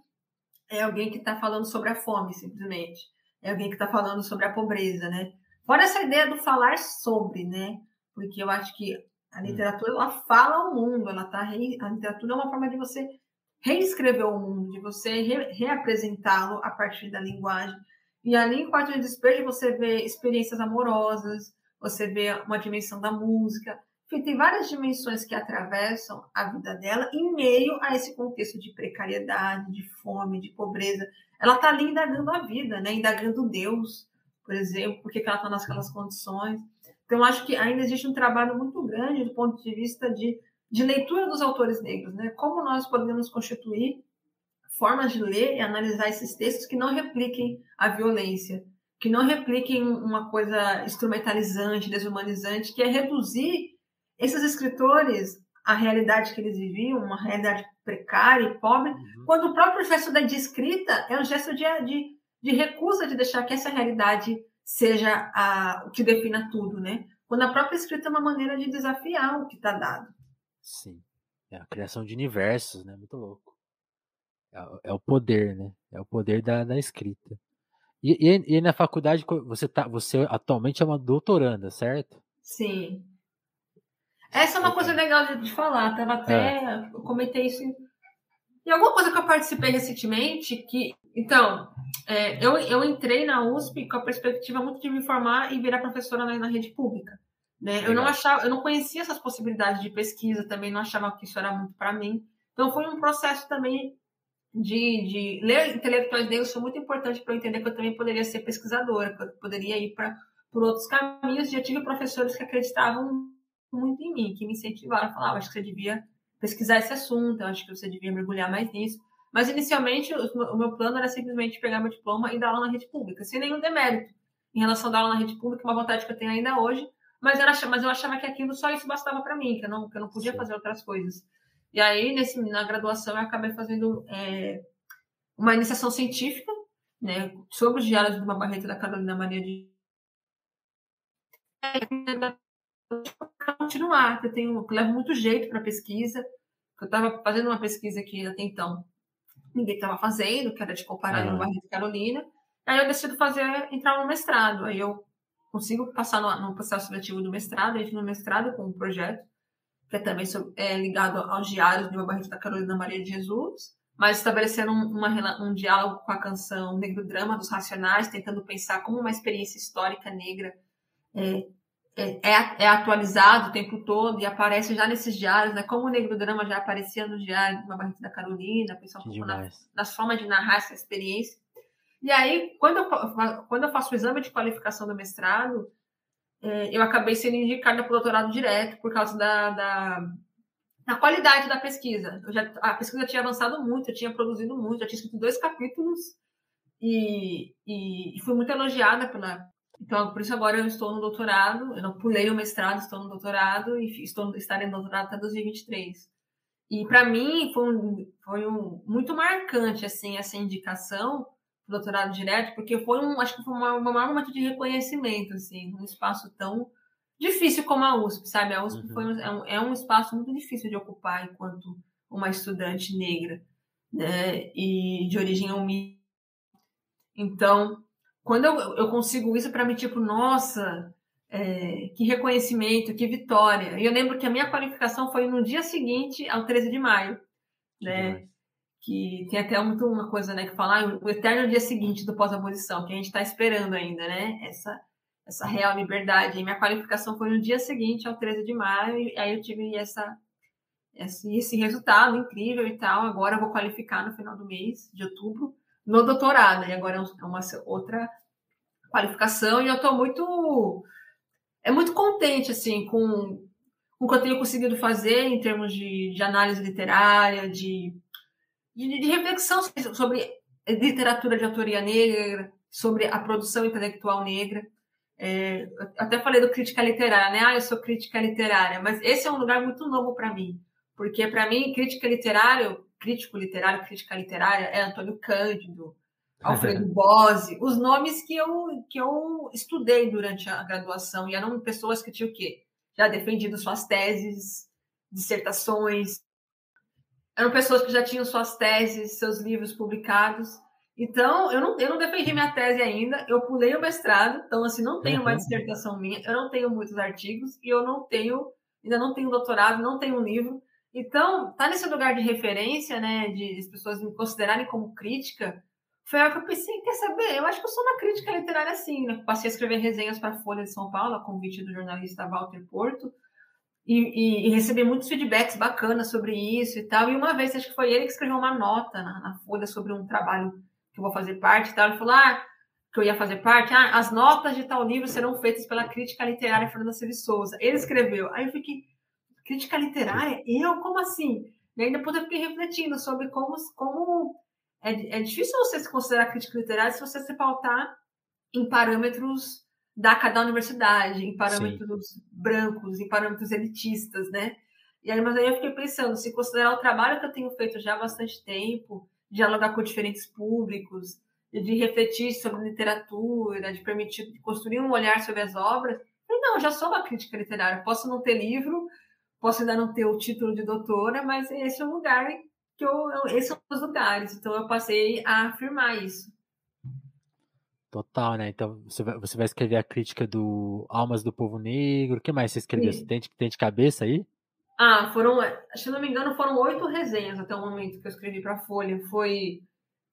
[0.71, 3.03] é alguém que está falando sobre a fome, simplesmente.
[3.43, 5.31] É alguém que está falando sobre a pobreza, né?
[5.67, 7.79] Fora essa ideia do falar sobre, né?
[8.15, 8.97] Porque eu acho que
[9.31, 9.45] a hum.
[9.45, 11.77] literatura ela fala o mundo, ela tá re...
[11.83, 13.07] a literatura é uma forma de você
[13.61, 15.53] reescrever o mundo, de você re...
[15.53, 17.77] reapresentá-lo a partir da linguagem.
[18.25, 23.13] E ali em Quarto de Despejo você vê experiências amorosas, você vê uma dimensão da
[23.13, 23.79] música,
[24.11, 28.73] enfim, tem várias dimensões que atravessam a vida dela em meio a esse contexto de
[28.73, 31.07] precariedade, de fome, de pobreza.
[31.39, 32.95] Ela está ali indagando a vida, né?
[32.95, 34.09] indagando Deus,
[34.45, 36.59] por exemplo, porque ela está naquelas condições.
[37.05, 40.85] Então, acho que ainda existe um trabalho muito grande do ponto de vista de, de
[40.85, 42.31] leitura dos autores negros, né?
[42.31, 44.03] Como nós podemos constituir
[44.79, 48.65] formas de ler e analisar esses textos que não repliquem a violência,
[49.01, 53.77] que não repliquem uma coisa instrumentalizante, desumanizante, que é reduzir
[54.19, 59.25] esses escritores à realidade que eles viviam, uma realidade precária e pobre, uhum.
[59.27, 63.45] quando o próprio gesto da escrita é um gesto de, de, de recusa de deixar
[63.45, 67.07] que essa realidade seja a, o que defina tudo, né?
[67.27, 70.13] Quando a própria escrita é uma maneira de desafiar o que está dado.
[70.61, 71.01] Sim.
[71.51, 72.97] É a criação de universos, né?
[72.97, 73.57] Muito louco.
[74.53, 75.73] É, é o poder, né?
[75.93, 77.39] É o poder da, da escrita.
[78.03, 82.23] E, e, e, na faculdade você tá, você atualmente é uma doutoranda, certo?
[82.43, 83.03] Sim.
[84.31, 85.97] Essa é uma coisa legal de falar.
[85.97, 86.91] Tava até, é.
[86.93, 87.75] eu comentei isso em,
[88.67, 91.69] em alguma coisa que eu participei recentemente que então,
[92.07, 95.81] é, eu, eu entrei na USP com a perspectiva muito de me formar e virar
[95.81, 97.19] professora na, na rede pública.
[97.61, 97.85] Né?
[97.85, 101.37] Eu não achava, eu não conhecia essas possibilidades de pesquisa, também não achava que isso
[101.37, 102.25] era muito para mim.
[102.53, 103.97] Então foi um processo também
[104.55, 108.25] de, de ler intelectuais negros foi muito importante para eu entender que eu também poderia
[108.25, 110.17] ser pesquisadora, que eu poderia ir para
[110.51, 111.51] por outros caminhos.
[111.51, 113.29] Já tive professores que acreditavam
[113.73, 116.03] muito em mim, que me incentivaram, falavam, ah, acho que você devia
[116.41, 118.99] pesquisar esse assunto, acho que você devia mergulhar mais nisso.
[119.33, 122.89] Mas inicialmente o meu plano era simplesmente pegar meu diploma e dar aula na rede
[122.89, 124.15] pública, sem nenhum demérito
[124.55, 126.89] em relação a dar aula na rede pública, uma vontade que eu tenho ainda hoje.
[127.21, 129.89] Mas, era, mas eu achava que aquilo só isso bastava para mim, que eu não,
[129.89, 131.23] que eu não podia fazer outras coisas.
[131.73, 134.63] E aí, nesse, na graduação, eu acabei fazendo é,
[135.37, 136.51] uma iniciação científica
[137.01, 139.71] né, sobre os diários de uma barreta da Carolina Maria de
[143.59, 146.25] continuar, que eu tenho, que eu levo muito jeito para pesquisa.
[146.81, 148.85] Eu estava fazendo uma pesquisa que até então
[149.55, 151.33] ninguém estava fazendo, que era de comparar uhum.
[151.33, 152.25] no Barreto de Carolina.
[152.67, 153.43] Aí eu decido fazer,
[153.73, 154.65] entrar no mestrado.
[154.65, 155.05] Aí eu
[155.51, 159.27] consigo passar no, no processo seletivo do mestrado, entro no mestrado com um projeto,
[159.89, 160.27] que é também
[160.57, 164.91] é, ligado aos diários de uma Barreto da Carolina Maria de Jesus, mas estabelecendo um,
[164.91, 169.59] uma, um diálogo com a canção Negro Drama dos Racionais, tentando pensar como uma experiência
[169.59, 170.55] histórica negra
[171.15, 171.47] é,
[171.97, 175.65] é, é, é, atualizado o tempo todo e aparece já nesses diários, né?
[175.65, 179.03] Como o Negro Drama já aparecia no diário de uma barriga da Carolina, pensar um
[179.03, 181.37] pouco na, nas formas de narrar essa experiência.
[182.01, 185.69] E aí, quando eu, quando eu faço o exame de qualificação do mestrado,
[186.43, 190.13] é, eu acabei sendo indicada para o doutorado direto por causa da, da,
[190.87, 192.21] da qualidade da pesquisa.
[192.31, 195.99] Já, a pesquisa tinha avançado muito, eu tinha produzido muito, já tinha escrito dois capítulos
[196.81, 199.49] e, e, e fui muito elogiada pela,
[199.81, 203.09] então, por isso agora eu estou no doutorado, eu não pulei o mestrado, estou no
[203.09, 206.09] doutorado e estou estarei no doutorado até 2023.
[206.71, 211.27] E para mim foi, um, foi um, muito marcante assim essa indicação
[211.71, 215.85] doutorado direto, porque foi um, acho que foi um maior momento de reconhecimento assim, num
[215.85, 216.71] espaço tão
[217.19, 218.55] difícil como a USP, sabe?
[218.55, 218.95] A USP uhum.
[218.95, 221.77] foi um, é, um, é um espaço muito difícil de ocupar enquanto
[222.11, 223.43] uma estudante negra,
[223.93, 224.51] né?
[224.55, 225.99] E de origem humilde.
[227.17, 227.83] Então,
[228.23, 230.95] quando eu, eu consigo isso, para mim, tipo, nossa,
[231.29, 233.79] é, que reconhecimento, que vitória.
[233.79, 237.21] E eu lembro que a minha qualificação foi no dia seguinte ao 13 de maio,
[237.81, 238.29] né?
[238.81, 242.85] Que tem até muito uma coisa, né, que falar o eterno dia seguinte do pós-abolição,
[242.87, 244.39] que a gente está esperando ainda, né?
[244.43, 244.81] Essa,
[245.27, 246.39] essa real liberdade.
[246.39, 249.77] E minha qualificação foi no dia seguinte ao 13 de maio, e aí eu tive
[249.77, 250.17] essa,
[250.95, 253.03] esse, esse resultado incrível e tal.
[253.03, 255.55] Agora eu vou qualificar no final do mês de outubro
[255.89, 258.09] no doutorado, e agora é, é uma outra
[258.91, 260.85] qualificação, e eu estou muito,
[261.65, 263.43] é muito contente, assim, com,
[263.99, 267.95] com o que eu tenho conseguido fazer em termos de, de análise literária, de,
[268.87, 269.63] de, de reflexão
[269.95, 270.31] sobre
[270.69, 274.67] literatura de autoria negra, sobre a produção intelectual negra.
[275.19, 277.45] É, até falei do crítica literária, né?
[277.45, 280.61] Ah, eu sou crítica literária, mas esse é um lugar muito novo para mim,
[280.95, 285.97] porque para mim crítica literária crítico literário, crítica literária, é Antônio Cândido,
[286.43, 292.03] Alfredo Bose, os nomes que eu, que eu estudei durante a graduação, e eram pessoas
[292.03, 292.65] que tinham o quê?
[292.97, 294.69] Já defendido suas teses,
[295.11, 296.23] dissertações,
[297.39, 300.61] eram pessoas que já tinham suas teses, seus livros publicados.
[300.97, 304.83] Então, eu não, eu não defendi minha tese ainda, eu pulei o mestrado, então, assim,
[304.83, 305.37] não tenho uma uhum.
[305.37, 308.51] dissertação minha, eu não tenho muitos artigos, e eu não tenho,
[308.83, 310.61] ainda não tenho doutorado, não tenho um livro.
[310.93, 315.63] Então, tá nesse lugar de referência, né, de as pessoas me considerarem como crítica,
[316.05, 318.73] foi algo que eu pensei, quer saber, eu acho que eu sou uma crítica literária
[318.73, 319.23] assim, né?
[319.27, 322.67] Passei a escrever resenhas para a Folha de São Paulo, a convite do jornalista Walter
[322.69, 323.13] Porto,
[323.89, 327.11] e, e, e, recebi muitos feedbacks bacanas sobre isso e tal.
[327.11, 329.95] E uma vez, acho que foi ele que escreveu uma nota na, na Folha sobre
[329.95, 330.53] um trabalho
[330.93, 331.89] que eu vou fazer parte e tal.
[331.89, 332.45] Ele falou, ah,
[332.93, 336.27] que eu ia fazer parte, ah, as notas de tal livro serão feitas pela crítica
[336.27, 337.57] literária Fernanda Silva Souza.
[337.61, 338.31] Ele escreveu.
[338.35, 338.85] Aí eu fiquei,
[339.47, 340.43] crítica literária?
[340.47, 340.81] Eu?
[340.81, 341.51] Como assim?
[341.75, 344.35] E aí depois eu fiquei refletindo sobre como, como
[344.83, 347.97] é, é difícil você se considerar crítica literária se você se pautar
[348.53, 349.67] em parâmetros
[349.99, 352.23] da cada universidade, em parâmetros Sim.
[352.31, 354.57] brancos, em parâmetros elitistas, né?
[355.03, 357.81] E aí, mas aí eu fiquei pensando, se considerar o trabalho que eu tenho feito
[357.81, 361.21] já há bastante tempo, dialogar com diferentes públicos,
[361.53, 366.71] de refletir sobre literatura, de permitir de construir um olhar sobre as obras, não, já
[366.71, 367.83] sou uma crítica literária.
[367.83, 368.87] Posso não ter livro,
[369.41, 372.29] posso ainda não ter o título de doutora, mas esse é o lugar
[372.77, 374.37] que eu, esses são os lugares.
[374.37, 376.33] Então eu passei a afirmar isso.
[377.91, 378.51] Total, né?
[378.51, 382.19] Então você vai, você vai escrever a crítica do Almas do Povo Negro.
[382.19, 382.93] O que mais você escreveu?
[382.93, 384.27] Você tem, tem de cabeça aí?
[384.79, 385.39] Ah, foram,
[385.75, 388.59] se não me engano, foram oito resenhas até o momento que eu escrevi para a
[388.59, 389.01] Folha.
[389.09, 389.63] Foi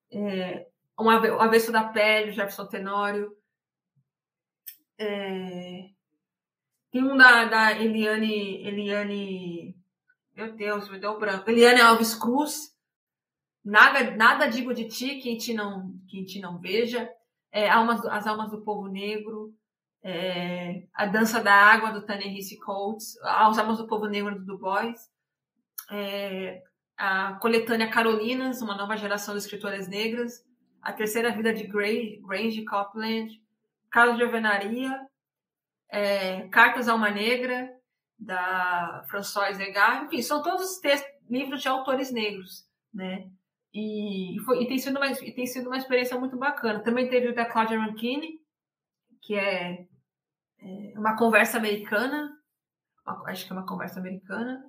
[0.10, 0.66] é,
[0.98, 3.36] um avesso da pele, Jefferson Tenório.
[4.98, 5.90] É,
[6.92, 9.76] tem um da, da Eliane, Eliane,
[10.34, 11.50] meu Deus, me deu branco.
[11.50, 12.74] Eliane Alves Cruz.
[13.62, 17.12] Nada, nada digo de ti, quem te não, quem te não veja
[17.56, 19.56] é, almas, As Almas do Povo Negro,
[20.04, 24.58] é, A Dança da Água, do Ta-Nehisi Coates, As Almas do Povo Negro, do Du
[24.58, 25.10] Bois,
[25.90, 26.62] é,
[26.98, 30.46] a coletânea Carolinas, uma nova geração de escritoras negras,
[30.82, 33.42] A Terceira Vida de Gray, Grange Copland,
[33.90, 35.08] Carlos de Alvenaria,
[35.90, 37.74] é, Cartas a uma Negra,
[38.20, 43.30] da Françoise Egar, enfim, são todos textos, livros de autores negros, né?
[43.78, 46.82] E, foi, e, tem sido uma, tem sido uma experiência muito bacana.
[46.82, 48.40] Também teve o da Claudia Rankine,
[49.22, 49.86] que é,
[50.62, 52.32] é uma conversa americana,
[53.06, 54.64] uma, acho que é uma conversa americana.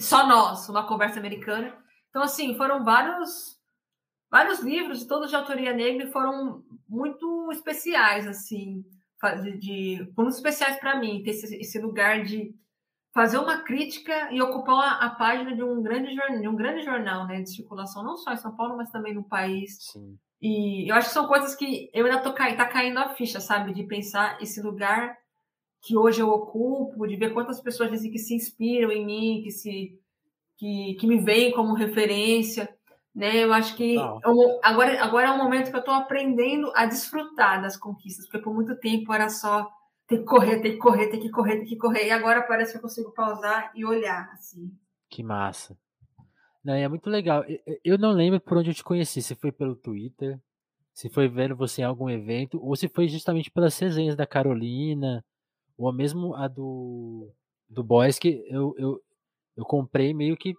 [0.00, 1.72] Só nós, uma conversa americana.
[2.10, 3.60] Então, assim, foram vários,
[4.28, 8.84] vários livros, todos de autoria negra, foram muito especiais, assim,
[9.40, 12.52] de, de muito especiais para mim, ter esse, esse lugar de
[13.16, 17.26] fazer uma crítica e ocupar a, página de um grande jornal, de um grande jornal,
[17.26, 19.78] né, de circulação não só em São Paulo, mas também no país.
[19.90, 20.18] Sim.
[20.38, 23.40] E eu acho que são coisas que eu ainda tô cai, tá caindo a ficha,
[23.40, 25.16] sabe, de pensar esse lugar
[25.80, 29.50] que hoje eu ocupo, de ver quantas pessoas dizem que se inspiram em mim, que
[29.50, 29.98] se
[30.58, 32.68] que, que me veem como referência,
[33.14, 33.44] né?
[33.44, 37.62] Eu acho que eu, agora agora é um momento que eu estou aprendendo a desfrutar
[37.62, 39.70] das conquistas, porque por muito tempo era só
[40.08, 42.06] tem que correr, tem que correr, tem que correr, tem que correr.
[42.06, 44.70] E agora parece que eu consigo pausar e olhar, assim.
[45.10, 45.76] Que massa.
[46.64, 47.44] Não, é muito legal.
[47.84, 49.22] Eu não lembro por onde eu te conheci.
[49.22, 50.40] Se foi pelo Twitter,
[50.92, 55.24] se foi vendo você em algum evento, ou se foi justamente pelas resenhas da Carolina,
[55.76, 57.30] ou mesmo a do,
[57.68, 59.00] do Boys, que eu, eu,
[59.56, 60.54] eu comprei meio que.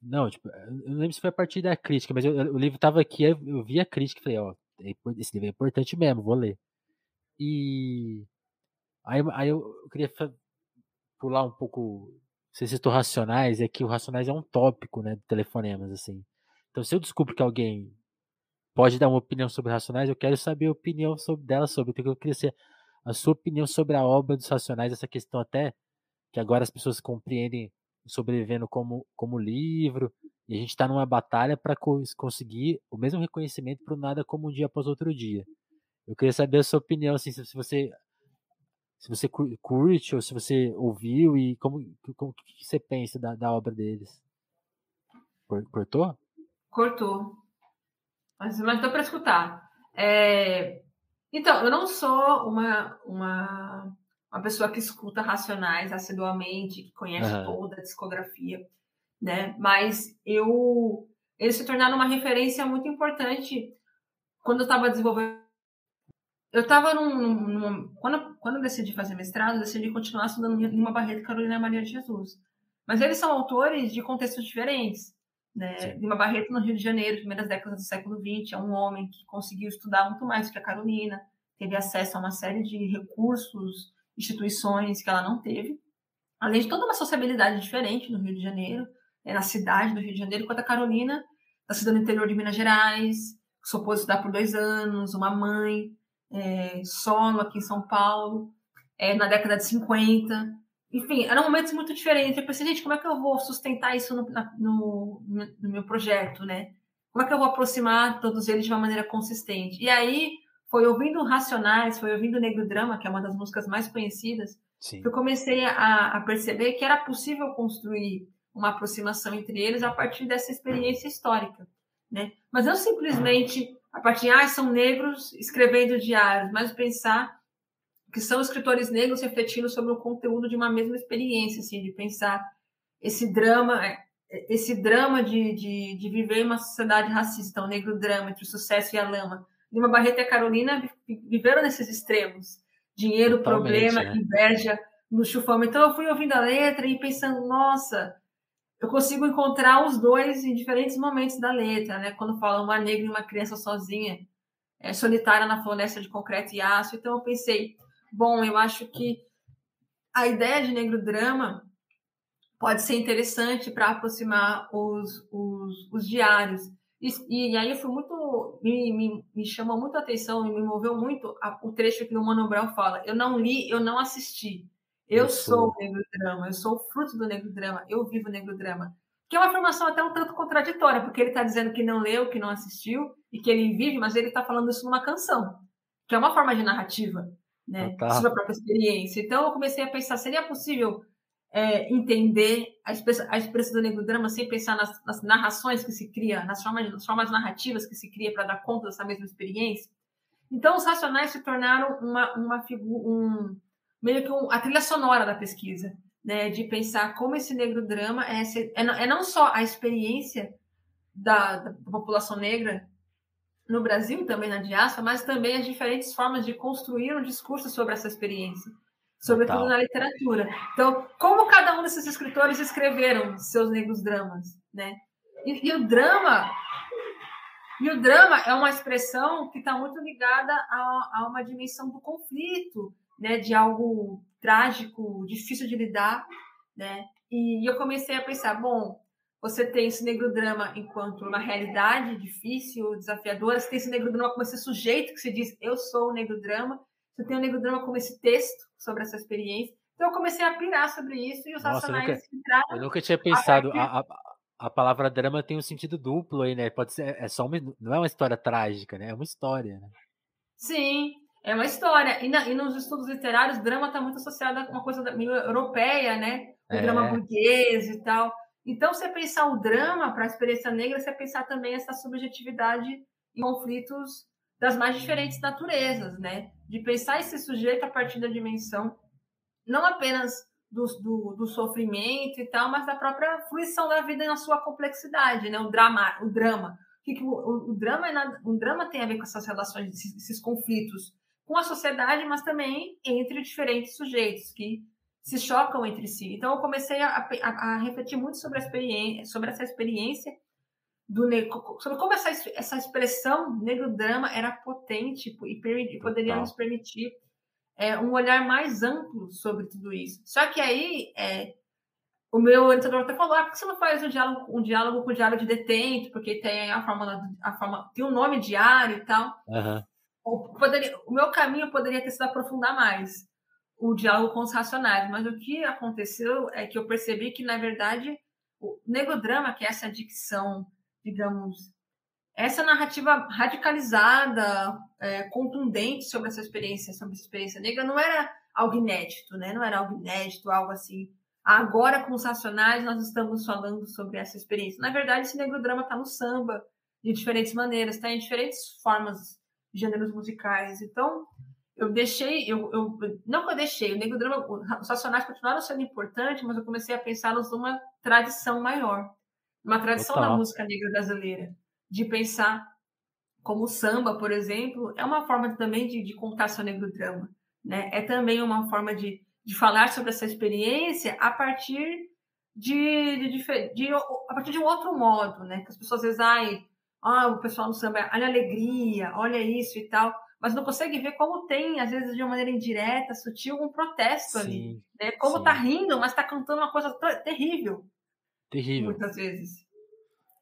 [0.00, 2.78] Não, tipo, eu não lembro se foi a partir da crítica, mas eu, o livro
[2.78, 6.22] tava aqui, eu vi a crítica e falei, ó, é esse livro é importante mesmo,
[6.22, 6.56] vou ler.
[7.38, 8.24] E
[9.04, 10.08] aí, aí eu queria
[11.18, 12.12] pular um pouco.
[12.52, 16.24] Você citou racionais, é que o racionais é um tópico, né, de telefonemas, assim.
[16.70, 17.92] Então, se eu descubro que alguém
[18.74, 21.92] pode dar uma opinião sobre racionais, eu quero saber a opinião sobre dela sobre.
[21.92, 22.54] Então, eu queria ser
[23.04, 25.74] a sua opinião sobre a obra dos racionais, essa questão até
[26.32, 27.72] que agora as pessoas compreendem
[28.06, 30.12] sobrevivendo como, como livro,
[30.48, 34.24] e a gente está numa batalha para co conseguir o mesmo reconhecimento para o nada
[34.24, 35.44] como um dia após outro dia.
[36.08, 37.92] Eu queria saber a sua opinião, assim, se você
[38.98, 41.84] se você curte ou se você ouviu e como,
[42.16, 44.20] como que você pensa da, da obra deles.
[45.70, 46.18] Cortou?
[46.68, 47.36] Cortou.
[48.40, 49.70] Mas, mas deu para escutar.
[49.94, 50.82] É...
[51.32, 53.96] Então, eu não sou uma, uma,
[54.32, 57.44] uma pessoa que escuta Racionais assiduamente, que conhece uhum.
[57.44, 58.66] toda a discografia,
[59.20, 59.54] né?
[59.58, 63.72] Mas eu eles se tornaram uma referência muito importante
[64.42, 65.37] quando eu estava desenvolvendo
[66.52, 70.90] eu estava num, num, quando, quando eu decidi fazer mestrado, eu decidi continuar estudando Lima
[70.90, 72.38] Barreto e Carolina Maria de Jesus.
[72.86, 75.14] Mas eles são autores de contextos diferentes.
[75.54, 75.94] Né?
[75.96, 79.24] Lima Barreto, no Rio de Janeiro, primeiras décadas do século XX, é um homem que
[79.26, 81.20] conseguiu estudar muito mais do que a Carolina,
[81.58, 85.78] teve acesso a uma série de recursos, instituições que ela não teve,
[86.40, 88.86] além de toda uma sociabilidade diferente no Rio de Janeiro,
[89.24, 91.22] né, na cidade do Rio de Janeiro, enquanto a Carolina,
[91.68, 95.90] nascida no interior de Minas Gerais, supôs estudar por dois anos, uma mãe,
[96.32, 98.52] é, solo aqui em São Paulo,
[98.98, 100.54] é, na década de 50.
[100.92, 102.38] Enfim, eram momentos muito diferentes.
[102.38, 105.22] Eu pensei, gente, como é que eu vou sustentar isso no, na, no,
[105.60, 106.72] no meu projeto, né?
[107.12, 109.82] Como é que eu vou aproximar todos eles de uma maneira consistente?
[109.82, 110.32] E aí,
[110.70, 115.00] foi ouvindo Racionais, foi ouvindo Negro Drama, que é uma das músicas mais conhecidas, Sim.
[115.00, 119.90] que eu comecei a, a, perceber que era possível construir uma aproximação entre eles a
[119.90, 121.66] partir dessa experiência histórica,
[122.10, 122.32] né?
[122.52, 127.38] Mas não simplesmente a partir de, ah, são negros escrevendo diários, mas pensar
[128.12, 132.42] que são escritores negros refletindo sobre o conteúdo de uma mesma experiência, assim, de pensar
[133.00, 133.98] esse drama, é,
[134.48, 138.44] esse drama de, de, de viver em uma sociedade racista, o um negro drama entre
[138.44, 139.46] o sucesso e a lama.
[139.72, 142.58] Lima Barreto e a Carolina viveram nesses extremos.
[142.96, 144.16] Dinheiro, Totalmente, problema, né?
[144.16, 144.78] inveja,
[145.10, 145.62] no chufão.
[145.62, 148.14] Então eu fui ouvindo a letra e pensando, nossa,
[148.80, 152.12] eu consigo encontrar os dois em diferentes momentos da letra, né?
[152.12, 154.26] Quando fala uma negra e uma criança sozinha,
[154.78, 156.94] é, solitária na floresta de concreto e aço.
[156.94, 157.76] Então eu pensei,
[158.12, 159.18] bom, eu acho que
[160.14, 161.64] a ideia de negro drama
[162.58, 166.62] pode ser interessante para aproximar os, os, os diários.
[167.00, 168.60] E, e, aí eu fui muito.
[168.62, 172.16] Me, me, me chamou muito a atenção e me moveu muito a, o trecho que
[172.16, 173.02] o Mano Brown fala.
[173.04, 174.68] Eu não li, eu não assisti.
[175.08, 178.28] Eu, eu sou o negro drama, eu sou o fruto do negro drama, eu vivo
[178.28, 178.94] o negro drama.
[179.28, 182.30] Que é uma afirmação até um tanto contraditória, porque ele está dizendo que não leu,
[182.30, 185.58] que não assistiu e que ele vive, mas ele está falando isso numa canção,
[186.06, 187.30] que é uma forma de narrativa,
[187.66, 187.94] né?
[187.94, 188.10] Ah, tá.
[188.10, 189.20] Sobre a própria experiência.
[189.20, 191.04] Então eu comecei a pensar: seria possível
[191.50, 195.92] é, entender a expressão, a expressão do negro drama sem pensar nas, nas, narrações que
[195.92, 199.24] se cria, nas formas, nas formas narrativas que se cria para dar conta dessa mesma
[199.24, 199.90] experiência.
[200.50, 203.56] Então, os racionais se tornaram uma, uma figura, um,
[204.02, 206.50] meio que um, a trilha sonora da pesquisa, né?
[206.50, 210.54] De pensar como esse negro drama é, é, é não só a experiência
[211.14, 212.88] da, da população negra
[213.68, 217.94] no Brasil, também na diáspora, mas também as diferentes formas de construir um discurso sobre
[217.94, 218.72] essa experiência
[219.20, 219.68] sobretudo Total.
[219.68, 220.48] na literatura.
[220.72, 224.96] Então, como cada um desses escritores escreveram seus negros dramas, né?
[225.44, 226.50] E, e o drama,
[227.80, 232.00] e o drama é uma expressão que está muito ligada a, a, uma dimensão do
[232.00, 233.38] conflito, né?
[233.38, 236.26] De algo trágico, difícil de lidar,
[236.76, 237.04] né?
[237.30, 239.00] E eu comecei a pensar, bom,
[239.40, 244.30] você tem esse negro drama enquanto uma realidade difícil, desafiadora, você tem esse negro drama
[244.30, 246.80] como esse sujeito que se diz eu sou o negro drama,
[247.14, 249.74] você tem o negro drama como esse texto sobre essa experiência.
[249.94, 253.00] Então eu comecei a pirar sobre isso e os Nossa, racionais eu nunca, eu nunca
[253.00, 253.72] tinha pensado.
[253.72, 254.04] A, a,
[254.60, 256.70] a, palavra drama tem um sentido duplo aí, né?
[256.70, 259.10] Pode ser, é só uma, não é uma história trágica, né?
[259.10, 259.88] É uma história, né?
[260.56, 261.14] Sim,
[261.44, 262.24] é uma história.
[262.24, 266.16] E, na, e nos estudos literários, drama está muito associado a uma coisa meio europeia,
[266.16, 266.54] né?
[266.70, 266.82] O é.
[266.82, 268.32] drama burguês e tal.
[268.66, 272.88] Então, você pensar o drama para a experiência negra, você pensar também essa subjetividade
[273.34, 274.26] em conflitos
[274.60, 276.50] das mais diferentes naturezas, né?
[276.68, 278.96] De pensar esse sujeito a partir da dimensão
[279.66, 280.32] não apenas
[280.70, 285.48] do, do, do, sofrimento e tal, mas da própria fruição da vida na sua complexidade,
[285.48, 285.58] né?
[285.58, 286.76] O drama, o drama.
[287.06, 290.14] O, o, o drama é nada, o drama tem a ver com essas relações, esses,
[290.16, 291.14] esses conflitos
[291.48, 294.82] com a sociedade, mas também entre diferentes sujeitos que
[295.22, 296.34] se chocam entre si.
[296.34, 300.30] Então eu comecei a, a, a refletir muito sobre a experiência, sobre essa experiência
[301.08, 306.52] do negro, sobre como essa, essa expressão negro drama era potente e, e poderia nos
[306.52, 307.12] permitir
[307.78, 310.20] é, um olhar mais amplo sobre tudo isso.
[310.26, 311.54] Só que aí é,
[312.30, 315.02] o meu orientador até falou: ah, por que você não faz um diálogo, um diálogo
[315.02, 316.10] com o diário de detento?
[316.10, 319.34] Porque tem a forma, a forma tem um nome diário e tal.
[319.46, 319.82] Uhum.
[320.58, 323.26] Poderia, o meu caminho poderia ter sido aprofundar mais
[323.78, 327.56] o diálogo com os racionais, mas o que aconteceu é que eu percebi que, na
[327.56, 328.18] verdade,
[328.60, 330.66] o negro drama, que é essa dicção
[331.04, 331.72] digamos,
[332.36, 338.76] essa narrativa radicalizada, é, contundente sobre essa experiência, sobre essa experiência negra, não era algo
[338.76, 339.52] inédito, né?
[339.52, 341.10] Não era algo inédito, algo assim.
[341.42, 344.80] Agora, com os racionais, nós estamos falando sobre essa experiência.
[344.80, 346.64] Na verdade, esse negro drama está no samba,
[347.02, 349.38] de diferentes maneiras, está em diferentes formas,
[349.78, 350.82] gêneros musicais.
[350.82, 351.26] Então,
[351.76, 354.46] eu deixei, eu, eu, não que eu deixei, o negro drama,
[354.80, 359.10] os racionais continuaram sendo importantes, mas eu comecei a pensá-los numa tradição maior
[359.64, 360.30] uma tradição Total.
[360.30, 361.54] da música negra brasileira,
[361.90, 362.66] de pensar
[363.42, 367.28] como o samba, por exemplo, é uma forma também de, de contar seu negro drama,
[367.64, 367.90] né?
[367.92, 372.10] É também uma forma de, de falar sobre essa experiência a partir
[372.54, 375.62] de, de, de, a partir de um outro modo, né?
[375.62, 376.66] Que as pessoas às vezes, ai,
[377.02, 380.98] ah, o pessoal no samba, olha a alegria, olha isso e tal, mas não consegue
[380.98, 384.82] ver como tem, às vezes, de uma maneira indireta, sutil, um protesto sim, ali.
[385.00, 385.12] Né?
[385.12, 385.44] Como sim.
[385.44, 386.92] tá rindo, mas tá cantando uma coisa
[387.24, 387.84] terrível.
[388.50, 388.90] Terrível.
[388.90, 389.66] Muitas vezes.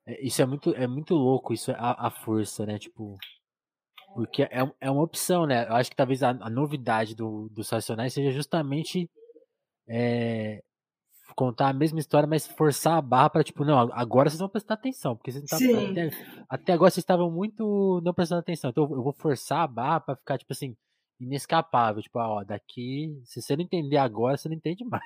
[0.07, 2.79] É, isso é muito, é muito louco, isso é a, a força, né?
[2.79, 3.17] Tipo,
[4.15, 5.67] porque é, é uma opção, né?
[5.69, 9.11] Eu acho que talvez a, a novidade do, dos Racionais seja justamente
[9.89, 10.63] é,
[11.37, 14.75] contar a mesma história, mas forçar a barra para tipo, não, agora vocês vão prestar
[14.75, 16.11] atenção, porque vocês não até,
[16.49, 18.71] até, agora vocês estavam muito não prestando atenção.
[18.71, 20.75] Então eu vou forçar a barra para ficar tipo assim,
[21.21, 25.05] inescapável, tipo, ó, daqui, se você não entender agora, você não entende mais.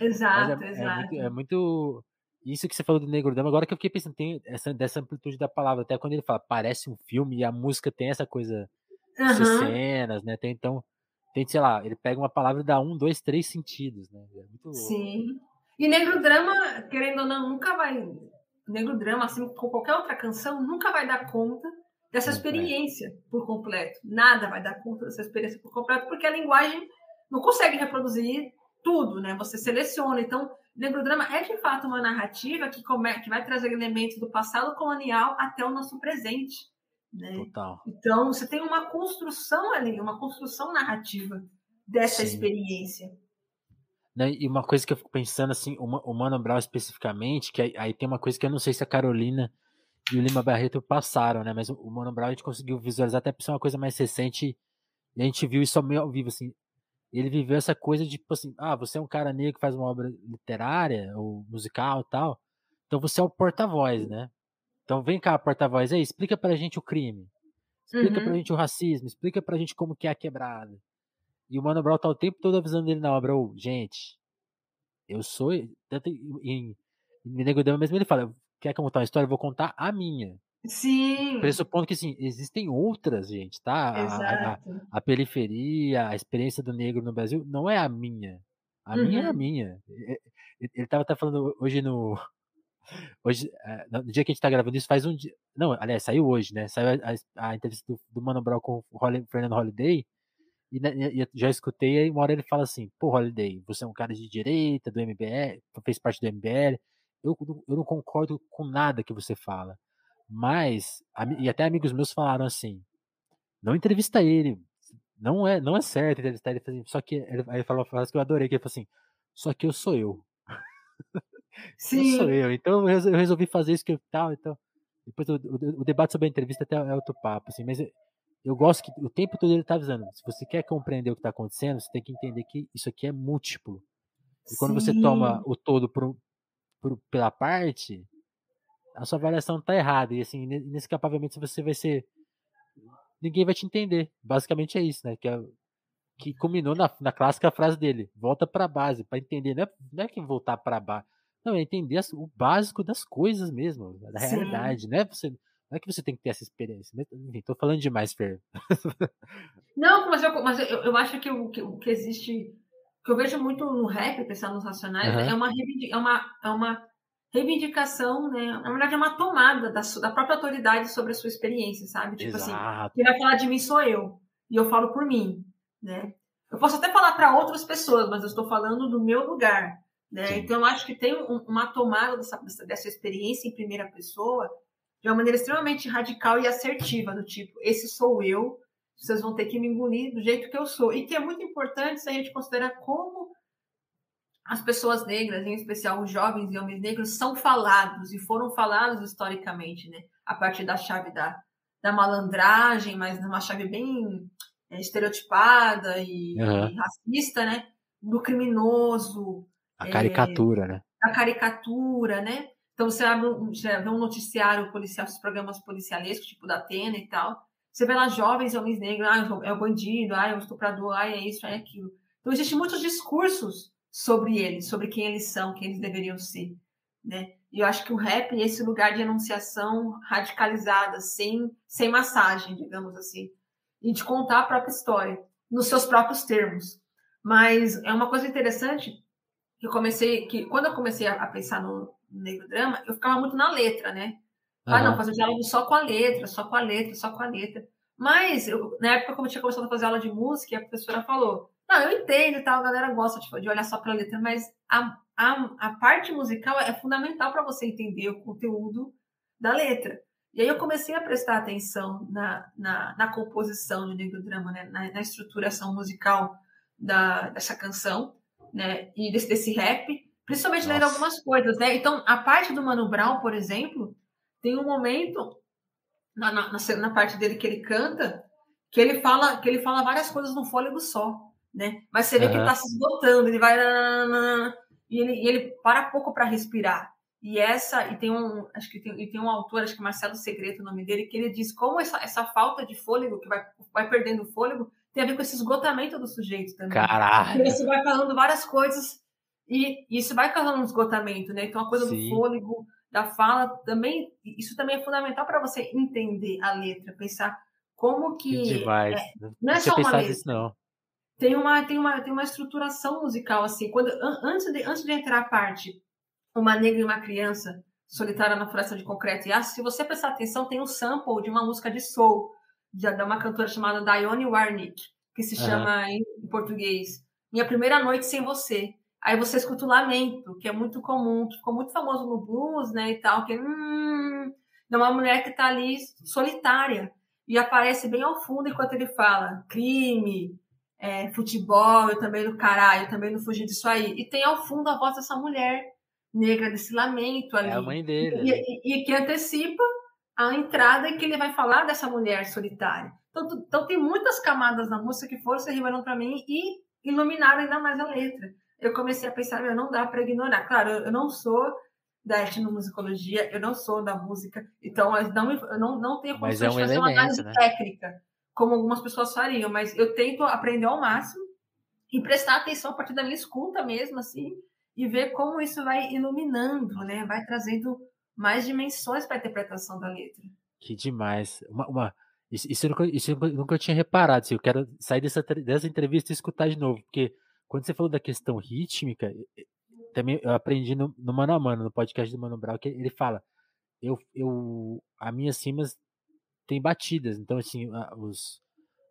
[0.00, 0.90] Exato, é, exato.
[0.90, 2.04] É muito, é muito,
[2.46, 5.00] isso que você falou do Negro Dama, agora que eu fiquei pensando, tem essa, dessa
[5.00, 8.26] amplitude da palavra, até quando ele fala, parece um filme e a música tem essa
[8.26, 8.68] coisa,
[9.18, 9.58] uhum.
[9.58, 10.38] cenas, né?
[10.38, 10.82] Tem, então,
[11.32, 14.20] tem, sei lá, ele pega uma palavra e dá um, dois, três sentidos, né?
[14.34, 14.78] É muito louco.
[14.78, 15.40] Sim.
[15.78, 18.06] E Negro Drama, querendo ou não, nunca vai.
[18.68, 21.68] Negro Drama, assim como qualquer outra canção, nunca vai dar conta
[22.12, 23.98] dessa experiência por completo.
[24.04, 26.88] Nada vai dar conta dessa experiência por completo, porque a linguagem
[27.30, 28.52] não consegue reproduzir
[28.82, 29.34] tudo, né?
[29.38, 30.20] Você seleciona.
[30.20, 33.12] Então, Negro Drama é de fato uma narrativa que, come...
[33.20, 36.56] que vai trazer elementos do passado colonial até o nosso presente.
[37.12, 37.32] Né?
[37.34, 37.82] Total.
[37.86, 41.42] Então, você tem uma construção ali, uma construção narrativa
[41.86, 42.34] dessa Sim.
[42.34, 43.10] experiência.
[44.14, 47.74] Né, e uma coisa que eu fico pensando, assim, o Mano Brown especificamente, que aí,
[47.76, 49.52] aí, tem uma coisa que eu não sei se a Carolina
[50.12, 51.52] e o Lima Barreto passaram, né?
[51.52, 54.56] Mas o Mano Brown a gente conseguiu visualizar até por ser uma coisa mais recente
[55.16, 56.52] e a gente viu isso meio ao vivo, assim.
[57.12, 59.74] Ele viveu essa coisa de, tipo assim, ah, você é um cara negro que faz
[59.74, 62.40] uma obra literária ou musical e tal,
[62.86, 64.28] então você é o porta-voz, né?
[64.90, 67.28] Então vem cá, porta-voz, aí, explica pra gente o crime.
[67.86, 68.24] Explica uhum.
[68.24, 70.76] pra gente o racismo, explica pra gente como que é a quebrada.
[71.48, 74.18] E o Mano Brown tá o tempo todo avisando ele na obra, oh, gente,
[75.08, 75.52] eu sou.
[75.88, 76.76] Tanto em, em
[77.24, 79.26] Nego Dama mesmo ele fala, quer contar uma história?
[79.26, 80.36] Eu vou contar a minha.
[80.66, 81.38] Sim.
[81.38, 83.90] Pressupondo que sim, existem outras, gente, tá?
[83.90, 84.58] A, a,
[84.90, 88.40] a, periferia, a experiência do negro no Brasil não é a minha.
[88.84, 89.06] A uhum.
[89.06, 89.36] minha é a uhum.
[89.36, 89.78] minha.
[89.88, 92.18] Ele estava até falando hoje no,
[93.22, 95.34] Hoje, eh, no dia que a gente tá gravando isso, faz um dia.
[95.56, 96.68] Não, aliás, saiu hoje, né?
[96.68, 97.00] Saiu
[97.36, 98.98] a, a entrevista do, do, Mano Brown com o
[99.30, 100.06] Fernando Holiday.
[100.72, 103.92] E, e, já escutei, aí uma hora ele fala assim: Pô, Holiday, você é um
[103.92, 106.78] cara de direita, do MBL, fez parte do MBL.
[107.22, 107.36] Eu,
[107.68, 109.78] eu não concordo com nada que você fala.
[110.28, 111.02] Mas,
[111.38, 112.82] e até amigos meus falaram assim:
[113.62, 114.58] Não entrevista ele.
[115.18, 116.62] Não é, não é certo entrevistar ele.
[116.86, 118.86] Só que ele, aí ele falou uma frase que eu adorei, que ele falou assim:
[119.34, 120.24] Só que eu sou eu.
[121.78, 122.16] Sim.
[122.16, 122.52] sou eu.
[122.52, 124.32] Então eu resolvi fazer isso que eu tal.
[124.32, 124.56] Então,
[125.06, 127.90] depois o, o, o, debate sobre a entrevista até é outro papo, assim, mas eu,
[128.44, 130.04] eu gosto que o tempo todo ele está avisando.
[130.14, 133.06] Se você quer compreender o que está acontecendo, você tem que entender que isso aqui
[133.06, 133.82] é múltiplo.
[134.50, 134.92] E quando Sim.
[134.92, 136.16] você toma o todo por,
[136.80, 138.04] por, pela parte,
[138.96, 140.14] a sua avaliação está errada.
[140.14, 142.06] E assim, inescapavelmente você vai ser.
[143.20, 144.10] Ninguém vai te entender.
[144.22, 145.16] Basicamente é isso, né?
[145.16, 145.38] Que, é,
[146.18, 149.54] que culminou na, na clássica frase dele: volta para a base, para entender.
[149.54, 151.06] Não é, não é que voltar para a base
[151.44, 154.36] não, é entender o básico das coisas mesmo, da Sim.
[154.36, 155.04] realidade, né?
[155.04, 155.30] Você,
[155.70, 156.94] não é que você tem que ter essa experiência.
[157.12, 158.40] Enfim, tô falando demais, Fer.
[159.76, 162.52] Não, mas eu, mas eu, eu acho que o, que o que existe,
[163.00, 165.20] o que eu vejo muito no rap, pensar nos racionais, uhum.
[165.20, 166.86] é, uma, é, uma, é uma
[167.32, 168.60] reivindicação, né?
[168.62, 172.16] Na verdade, é uma tomada da, da própria autoridade sobre a sua experiência, sabe?
[172.16, 172.80] Tipo assim, Exato.
[172.80, 174.20] assim, quem vai falar de mim sou eu.
[174.50, 175.44] E eu falo por mim,
[175.80, 176.12] né?
[176.50, 179.78] Eu posso até falar para outras pessoas, mas eu estou falando do meu lugar.
[180.10, 180.38] Né?
[180.38, 182.36] Então, eu acho que tem um, uma tomada dessa,
[182.66, 184.48] dessa experiência em primeira pessoa
[185.02, 188.58] de uma maneira extremamente radical e assertiva, do tipo, esse sou eu,
[188.96, 190.92] vocês vão ter que me engolir do jeito que eu sou.
[190.92, 193.32] E que é muito importante se a gente considerar como
[194.44, 199.00] as pessoas negras, em especial os jovens e homens negros, são falados e foram falados
[199.00, 200.02] historicamente, né?
[200.26, 201.40] A partir da chave da,
[201.82, 204.28] da malandragem, mas numa chave bem
[204.68, 206.68] é, estereotipada e, uhum.
[206.68, 207.68] e, racista, né?
[208.02, 209.46] Do criminoso,
[209.80, 210.82] a caricatura, é, né?
[211.02, 212.48] A caricatura, né?
[212.74, 217.08] Então você abre um, vê um noticiário policial, esses programas policialescos, tipo da Atena e
[217.08, 217.42] tal.
[217.72, 221.08] Você vê lá jovens homens negros, ah, é o bandido, ah, é o estuprador, ah,
[221.08, 221.90] é isso, é aquilo.
[222.20, 226.54] Então existem muitos discursos sobre eles, sobre quem eles são, quem eles deveriam ser,
[227.02, 227.32] né?
[227.50, 232.54] E eu acho que o rap é esse lugar de enunciação radicalizada, sem, sem massagem,
[232.54, 233.30] digamos assim,
[233.82, 235.20] e de contar a própria história,
[235.50, 236.80] nos seus próprios termos.
[237.22, 238.92] Mas é uma coisa interessante
[239.60, 243.36] que eu comecei, que quando eu comecei a, pensar no negro drama, eu ficava muito
[243.36, 244.18] na letra, né?
[244.64, 244.84] Ah, uhum.
[244.84, 247.66] não, fazer diálogo só com a letra, só com a letra, só com a letra.
[247.96, 251.02] Mas, eu, na época, como eu tinha começado a fazer aula de música, a professora
[251.02, 253.94] falou: Não, eu entendo e tal, a galera gosta tipo, de olhar só para a
[253.94, 258.94] letra, mas a, a, a parte musical é fundamental para você entender o conteúdo
[259.38, 260.00] da letra.
[260.32, 264.64] E aí eu comecei a prestar atenção na, na, na composição de Negro Drama, né?
[264.64, 266.38] na, na estruturação musical
[266.78, 268.14] da, dessa canção,
[268.52, 268.90] né?
[268.96, 269.86] E desse, desse rap,
[270.26, 270.74] principalmente Nossa.
[270.74, 271.74] lendo algumas coisas, né?
[271.74, 273.96] Então, a parte do Mano Brown, por exemplo,
[274.42, 275.36] tem um momento
[276.16, 278.24] na, na, na parte dele que ele canta
[278.70, 281.18] que ele fala que ele fala várias coisas no fôlego só,
[281.52, 281.82] né?
[281.92, 282.30] Mas você vê uhum.
[282.30, 283.56] que ele tá se esgotando, ele vai
[284.88, 286.92] e ele, e ele para pouco para respirar.
[287.22, 290.14] E essa, e tem um, acho que tem, e tem um autor, acho que Marcelo
[290.14, 293.44] Segreto, o nome dele, que ele diz como essa, essa falta de fôlego, que vai,
[293.72, 296.74] vai perdendo fôlego, tem a ver com esse esgotamento do sujeito também.
[296.74, 297.44] Caralho!
[297.44, 299.00] Você vai falando várias coisas
[299.48, 301.46] e isso vai causando um esgotamento, né?
[301.46, 302.08] Então a coisa Sim.
[302.08, 307.38] do fôlego, da fala, também, isso também é fundamental para você entender a letra, pensar
[307.76, 308.42] como que.
[308.42, 309.00] que demais.
[309.00, 310.12] É, não é só uma letra.
[310.12, 310.54] Isso, não.
[311.18, 313.70] Tem uma, tem, uma, tem uma estruturação musical, assim.
[313.70, 313.88] Quando,
[314.22, 315.72] antes, de, antes de entrar a parte
[316.34, 320.10] uma negra e uma criança solitária na floresta de concreto e aço, se você prestar
[320.10, 322.30] atenção, tem um sample de uma música de soul,
[322.72, 324.82] de, uma cantora chamada Dione Warnick,
[325.14, 325.88] que se chama uhum.
[325.88, 328.74] em, português Minha Primeira Noite Sem Você.
[329.02, 332.70] Aí você escuta o lamento, que é muito comum, que ficou muito famoso no blues,
[332.72, 334.32] né, e tal, que hum,
[334.70, 336.92] é uma mulher que está ali solitária
[337.26, 340.38] e aparece bem ao fundo enquanto ele fala crime,
[340.78, 343.92] é, futebol, eu também no caralho, eu também não fugi disso aí.
[343.92, 345.64] E tem ao fundo a voz dessa mulher
[346.12, 347.50] negra desse lamento ali.
[347.50, 348.16] É a mãe dele.
[348.16, 348.42] E, né?
[348.64, 349.62] e, e, que antecipa
[350.28, 352.92] a entrada em que ele vai falar dessa mulher solitária.
[353.10, 357.40] Então, então tem muitas camadas na música que foram se revelando para mim e iluminaram
[357.40, 358.30] ainda mais a letra.
[358.60, 360.46] Eu comecei a pensar, meu, não dá para ignorar.
[360.46, 361.42] Claro, eu, eu não sou
[362.04, 366.46] da etnomusicologia, eu não sou da música, então eu não, eu não, não tenho condições
[366.46, 367.32] é um de fazer elemento, uma análise né?
[367.32, 368.02] técnica,
[368.34, 371.22] como algumas pessoas fariam, mas eu tento aprender ao máximo
[371.92, 374.32] e prestar atenção a partir da minha escuta mesmo, assim,
[374.76, 377.04] e ver como isso vai iluminando, né?
[377.04, 377.78] Vai trazendo
[378.20, 380.22] mais dimensões para a interpretação da letra.
[380.60, 381.42] Que demais.
[381.48, 381.94] Uma, uma,
[382.30, 384.26] isso, isso, eu nunca, isso eu nunca tinha reparado.
[384.26, 387.14] Assim, eu quero sair dessa, dessa entrevista e escutar de novo, porque
[387.48, 389.10] quando você falou da questão rítmica,
[389.94, 392.90] também eu aprendi no, no Mano a Mano, no podcast do Mano Brown, que ele
[392.90, 393.22] fala,
[393.80, 395.78] eu, eu, as minhas cimas
[396.46, 398.42] têm batidas, então assim, a, os,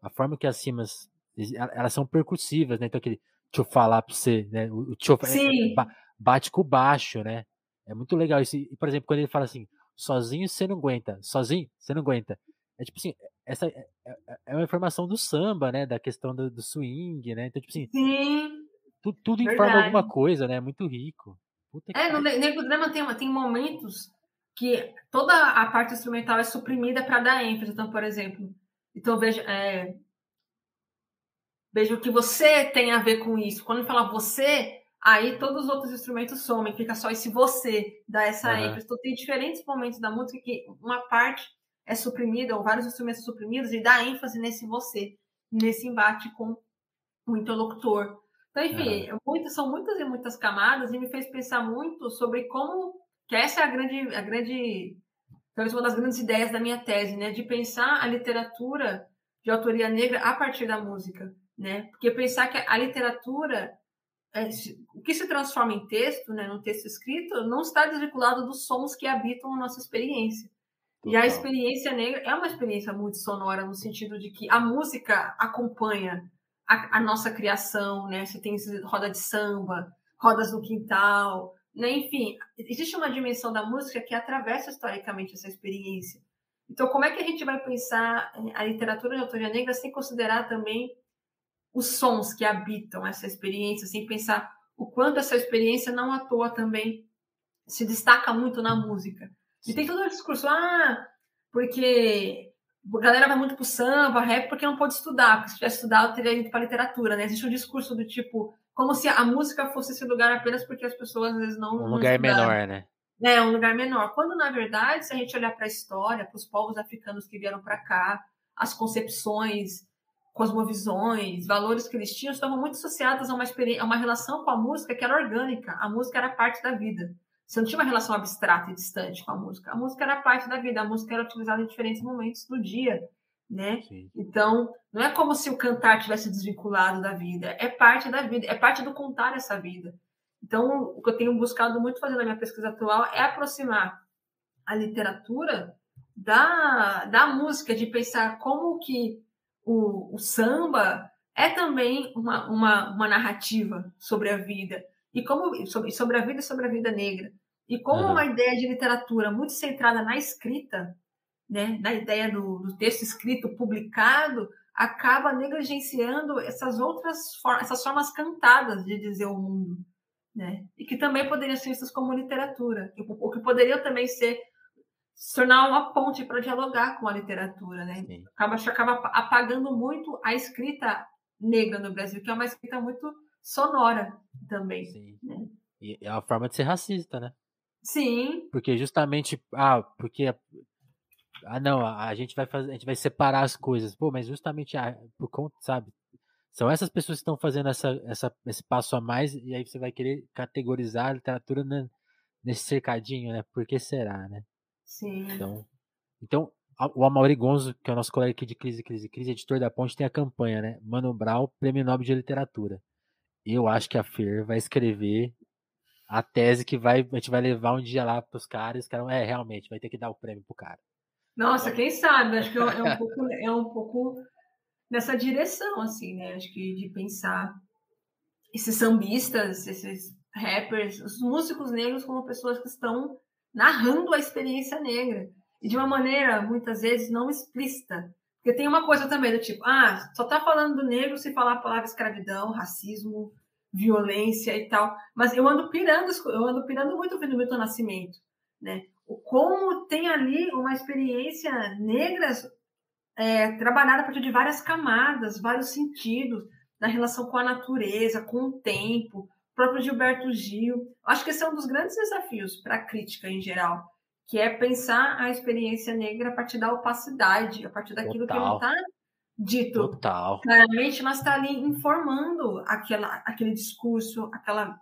[0.02, 1.08] a forma que as cimas,
[1.54, 2.88] elas são percussivas, né?
[2.88, 3.22] Então aquele
[3.52, 4.72] deixa eu falar para você, né?
[4.72, 7.46] O, deixa eu, é, é, bate com o baixo, né?
[7.90, 8.56] É muito legal isso.
[8.56, 12.40] E, por exemplo, quando ele fala assim, sozinho você não aguenta, sozinho você não aguenta.
[12.78, 13.14] É tipo assim,
[13.46, 15.86] essa é, é, é uma informação do samba, né?
[15.86, 17.48] Da questão do, do swing, né?
[17.48, 18.66] Então, tipo assim, Sim,
[19.02, 20.56] tu, tudo informa alguma coisa, né?
[20.56, 21.38] É muito rico.
[21.72, 24.12] Puta é, no Negro Drama tem, tem momentos
[24.56, 27.72] que toda a parte instrumental é suprimida para dar ênfase.
[27.72, 28.50] Então, por exemplo,
[28.96, 29.96] então veja, é,
[31.72, 33.64] Veja o que você tem a ver com isso.
[33.64, 38.24] Quando ele fala você, aí todos os outros instrumentos somem, fica só esse você, dá
[38.24, 38.66] essa uhum.
[38.66, 38.86] ênfase.
[38.86, 41.48] Então tem diferentes momentos da música que uma parte
[41.86, 45.18] é suprimida, ou vários instrumentos suprimidos, e dá ênfase nesse você,
[45.52, 46.56] nesse embate com
[47.26, 48.20] o interlocutor.
[48.52, 49.18] Então, enfim, uhum.
[49.26, 52.94] muitas, são muitas e muitas camadas, e me fez pensar muito sobre como,
[53.28, 54.98] que essa é a grande, a grande,
[55.56, 59.08] talvez uma das grandes ideias da minha tese, né, de pensar a literatura
[59.44, 61.90] de autoria negra a partir da música né?
[61.92, 63.78] Porque pensar que a literatura, é,
[64.94, 68.96] o que se transforma em texto, né, no texto escrito, não está desvinculado dos sons
[68.96, 70.50] que habitam a nossa experiência.
[71.02, 71.14] Total.
[71.14, 75.36] E a experiência negra é uma experiência muito sonora, no sentido de que a música
[75.40, 76.30] acompanha
[76.68, 78.26] a, a nossa criação, né?
[78.26, 81.90] Você tem roda de samba, rodas no quintal, né?
[81.90, 86.22] Enfim, existe uma dimensão da música que atravessa historicamente essa experiência.
[86.70, 89.92] Então, como é que a gente vai pensar é, a literatura de autoria negra sem
[89.92, 90.92] considerar também
[91.74, 96.50] os sons que habitam essa experiência, sem pensar o quanto essa experiência não à toa
[96.50, 97.06] também
[97.68, 99.30] se destaca muito na música.
[99.68, 101.06] E tem todo o discurso, ah,
[101.52, 102.52] porque
[102.96, 106.16] a galera vai muito pro samba, rap, porque não pode estudar, porque se tivesse estudado
[106.16, 107.26] teria ido para literatura, né?
[107.26, 110.96] Existe um discurso do tipo, como se a música fosse esse lugar apenas porque as
[110.96, 111.76] pessoas às vezes não.
[111.76, 112.86] Um lugar menor, né?
[113.22, 114.14] É, um lugar menor.
[114.14, 117.38] Quando, na verdade, se a gente olhar para a história, para os povos africanos que
[117.38, 118.24] vieram para cá,
[118.56, 119.89] as concepções
[120.34, 124.58] cosmovisões, valores que eles tinham, estavam muito associados a uma, a uma relação com a
[124.58, 125.78] música que era orgânica.
[125.80, 127.14] A música era parte da vida.
[127.46, 129.72] Você não tinha uma relação abstrata e distante com a música.
[129.72, 130.82] A música era parte da vida.
[130.82, 133.02] A música era utilizada em diferentes momentos do dia,
[133.50, 133.82] né?
[133.82, 134.10] Sim.
[134.16, 137.56] Então, não é como se o cantar tivesse desvinculado da vida.
[137.60, 138.46] É parte da vida.
[138.46, 139.94] É parte do contar essa vida.
[140.44, 144.00] Então, o que eu tenho buscado muito fazer na minha pesquisa atual é aproximar
[144.66, 145.76] a literatura
[146.16, 149.24] da, da música, de pensar como que
[149.64, 154.84] o, o samba é também uma, uma, uma narrativa sobre a vida
[155.14, 157.32] e como sobre, sobre a vida e sobre a vida negra.
[157.68, 158.12] E como uhum.
[158.12, 160.98] uma ideia de literatura muito centrada na escrita,
[161.50, 168.12] né, na ideia do, do texto escrito publicado, acaba negligenciando essas outras formas, essas formas
[168.12, 169.78] cantadas de dizer o mundo,
[170.34, 170.66] né?
[170.78, 174.40] E que também poderiam ser vistas como literatura, o que poderia também ser
[175.20, 178.06] se tornar uma ponte para dialogar com a literatura, né?
[178.38, 181.06] Acaba, acaba apagando muito a escrita
[181.38, 183.14] negra no Brasil, que é uma escrita muito
[183.44, 184.18] sonora
[184.48, 184.86] também.
[184.86, 185.20] Sim.
[185.22, 185.36] Né?
[185.82, 187.34] E é uma forma de ser racista, né?
[187.84, 188.48] Sim.
[188.50, 190.34] Porque justamente, ah, porque
[191.46, 193.94] ah, não, a, gente vai fazer, a gente vai separar as coisas.
[193.98, 195.92] Pô, mas justamente ah, por conta, sabe?
[196.54, 199.78] São essas pessoas que estão fazendo essa, essa, esse passo a mais e aí você
[199.78, 201.62] vai querer categorizar a literatura
[202.42, 203.44] nesse cercadinho, né?
[203.54, 204.44] Por que será, né?
[204.90, 205.32] Sim.
[205.32, 205.66] Então,
[206.22, 206.52] então
[206.96, 209.70] o Amaury Gonzo, que é o nosso colega aqui de Crise, Crise, Crise, editor da
[209.70, 210.80] Ponte, tem a campanha, né?
[210.82, 212.82] Mano Brown, Prêmio Nobel de Literatura.
[213.46, 215.32] Eu acho que a Fer vai escrever
[216.08, 218.90] a tese que vai, a gente vai levar um dia lá para os caras, os
[218.90, 220.80] caras, é, realmente, vai ter que dar o prêmio pro cara.
[221.38, 222.40] Nossa, quem sabe?
[222.40, 224.16] Acho que é um pouco, é um pouco
[224.90, 226.34] nessa direção, assim, né?
[226.34, 227.54] Acho que de pensar
[228.52, 233.20] esses sambistas, esses rappers, os músicos negros como pessoas que estão
[233.54, 235.30] narrando a experiência negra.
[235.62, 238.14] E de uma maneira, muitas vezes, não explícita.
[238.42, 241.54] Porque tem uma coisa também do tipo, ah, só tá falando do negro se falar
[241.54, 243.34] a palavra escravidão, racismo,
[243.74, 244.96] violência e tal.
[245.14, 248.18] Mas eu ando pirando, eu ando pirando muito o Milton Nascimento,
[248.62, 248.84] né?
[249.26, 252.30] como tem ali uma experiência negra
[253.18, 256.44] é, trabalhada a partir de várias camadas, vários sentidos,
[256.80, 260.88] na relação com a natureza, com o tempo, o próprio Gilberto Gil.
[261.06, 263.84] Acho que esse é um dos grandes desafios para a crítica em geral,
[264.26, 268.38] que é pensar a experiência negra a partir da opacidade, a partir daquilo Total.
[268.38, 268.74] que não está
[269.38, 270.40] dito Total.
[270.40, 274.80] claramente, mas está ali informando aquela, aquele discurso, aquela,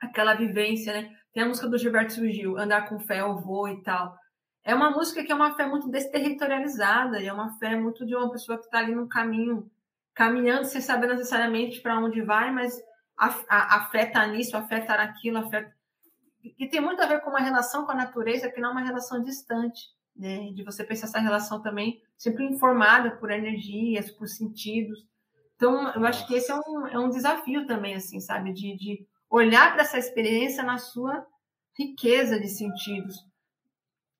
[0.00, 1.10] aquela vivência, né?
[1.32, 4.16] Tem a música do Gilberto Gil, Andar com Fé, Eu Vou e tal.
[4.62, 8.14] É uma música que é uma fé muito desterritorializada, e é uma fé muito de
[8.14, 9.68] uma pessoa que está ali no caminho,
[10.14, 12.80] caminhando sem saber necessariamente para onde vai, mas
[13.22, 15.72] a, a, a fé está nisso, a fé está naquilo, a fé.
[16.58, 18.82] E tem muito a ver com uma relação com a natureza que não é uma
[18.82, 19.80] relação distante,
[20.16, 20.50] né?
[20.52, 25.06] De você pensar essa relação também sempre informada por energias, por sentidos.
[25.54, 28.52] Então, eu acho que esse é um, é um desafio também, assim, sabe?
[28.52, 31.24] De, de olhar para essa experiência na sua
[31.78, 33.14] riqueza de sentidos.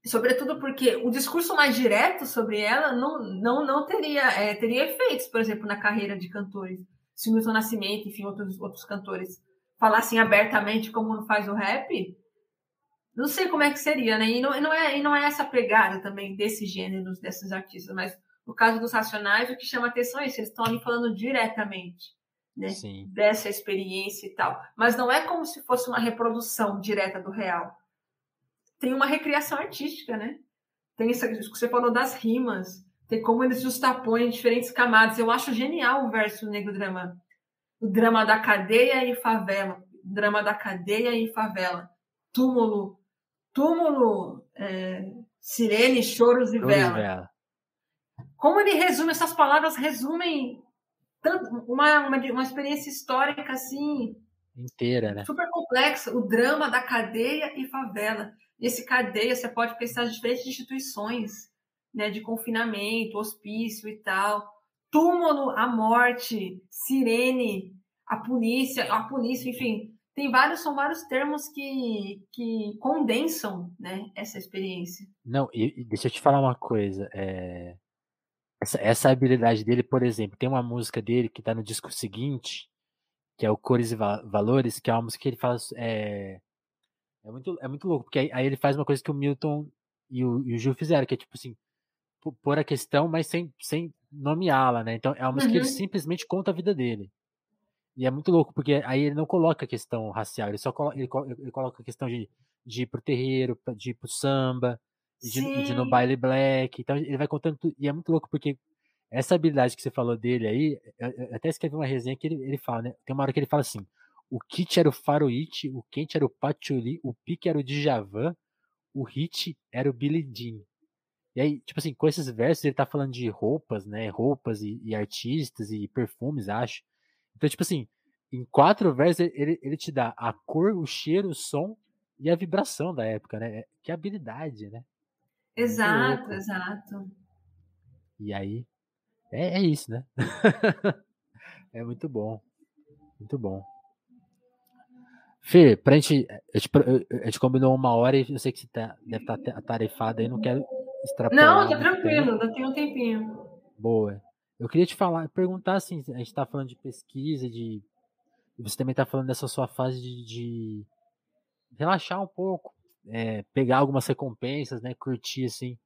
[0.06, 5.26] Sobretudo porque o discurso mais direto sobre ela não, não, não teria, é, teria efeitos,
[5.26, 6.78] por exemplo, na carreira de cantores.
[7.22, 9.40] Se o Milton Nascimento, enfim, outros, outros cantores
[9.78, 12.18] falassem abertamente como faz o rap,
[13.14, 14.28] não sei como é que seria, né?
[14.28, 17.94] E não, e não, é, e não é essa pegada também desses gêneros, desses artistas,
[17.94, 21.14] mas no caso dos Racionais, o que chama atenção é isso, eles estão ali falando
[21.14, 22.06] diretamente
[22.56, 22.66] né?
[23.06, 24.60] dessa experiência e tal.
[24.76, 27.72] Mas não é como se fosse uma reprodução direta do real.
[28.80, 30.40] Tem uma recriação artística, né?
[30.96, 32.81] Tem isso que você falou das rimas,
[33.12, 35.18] tem como eles justapõem diferentes camadas.
[35.18, 37.14] Eu acho genial o verso Negro Drama.
[37.78, 39.84] O drama da cadeia e favela.
[40.02, 41.90] Drama da cadeia e favela.
[42.32, 42.98] Túmulo,
[43.52, 47.28] túmulo, é, sirene, choros e vela.
[48.34, 50.62] Como ele resume, essas palavras resumem
[51.20, 54.16] tanto, uma, uma, uma experiência histórica assim
[54.56, 55.26] inteira, né?
[55.26, 58.32] Super complexa, o drama da cadeia e favela.
[58.58, 61.51] Nesse cadeia você pode pensar em diferentes instituições,
[61.94, 64.46] né, de confinamento, hospício e tal,
[64.90, 67.74] túmulo, a morte, sirene,
[68.06, 74.38] a polícia, a polícia, enfim, tem vários são vários termos que, que condensam, né, essa
[74.38, 75.06] experiência.
[75.24, 77.76] Não, e, deixa eu te falar uma coisa, é
[78.62, 82.70] essa, essa habilidade dele, por exemplo, tem uma música dele que tá no disco seguinte,
[83.36, 85.56] que é o Cores e Valores, que é uma música que ele fala.
[85.74, 86.40] É,
[87.24, 89.68] é, muito, é muito louco, porque aí, aí ele faz uma coisa que o Milton
[90.08, 91.56] e o, e o Gil fizeram, que é tipo assim,
[92.30, 94.94] pôr a questão, mas sem, sem nomeá-la, né?
[94.94, 95.52] Então é uma música uhum.
[95.52, 95.76] que ele uhum.
[95.76, 97.10] simplesmente conta a vida dele.
[97.96, 100.96] E é muito louco, porque aí ele não coloca a questão racial, ele só coloca,
[100.96, 101.08] ele,
[101.38, 102.28] ele coloca a questão de,
[102.64, 104.80] de ir pro terreiro, de ir pro samba,
[105.22, 106.80] de, de no baile black.
[106.80, 107.74] Então ele vai contando tudo.
[107.78, 108.56] E é muito louco, porque
[109.10, 112.58] essa habilidade que você falou dele aí, eu até escrevi uma resenha que ele, ele
[112.58, 112.94] fala, né?
[113.04, 113.86] Tem uma hora que ele fala assim:
[114.30, 118.34] o kit era o faroite, o quente era o patchouli, o pique era o Djavan,
[118.94, 120.60] o hit era o Billy Jean.
[121.34, 124.08] E aí, tipo assim, com esses versos ele tá falando de roupas, né?
[124.08, 126.82] Roupas e, e artistas e perfumes, acho.
[127.36, 127.88] Então, tipo assim,
[128.30, 131.76] em quatro versos ele, ele te dá a cor, o cheiro, o som
[132.18, 133.64] e a vibração da época, né?
[133.82, 134.84] Que habilidade, né?
[141.72, 142.40] É muito bom.
[143.18, 143.64] Muito bom.
[145.40, 146.26] Fê, pra gente.
[146.30, 150.20] A gente, combinou uma hora e eu sei que você tá, deve estar tá atarefado
[150.20, 150.64] aí, não quero.
[151.32, 153.48] Não, tá tranquilo, ainda tem um tempinho.
[153.78, 154.20] Boa.
[154.58, 157.82] Eu queria te falar, perguntar assim, a gente tá falando de pesquisa, de.
[158.58, 160.86] Você também tá falando dessa sua fase de, de
[161.76, 162.72] relaxar um pouco,
[163.08, 164.94] é, pegar algumas recompensas, né?
[164.94, 165.76] Curtir, assim.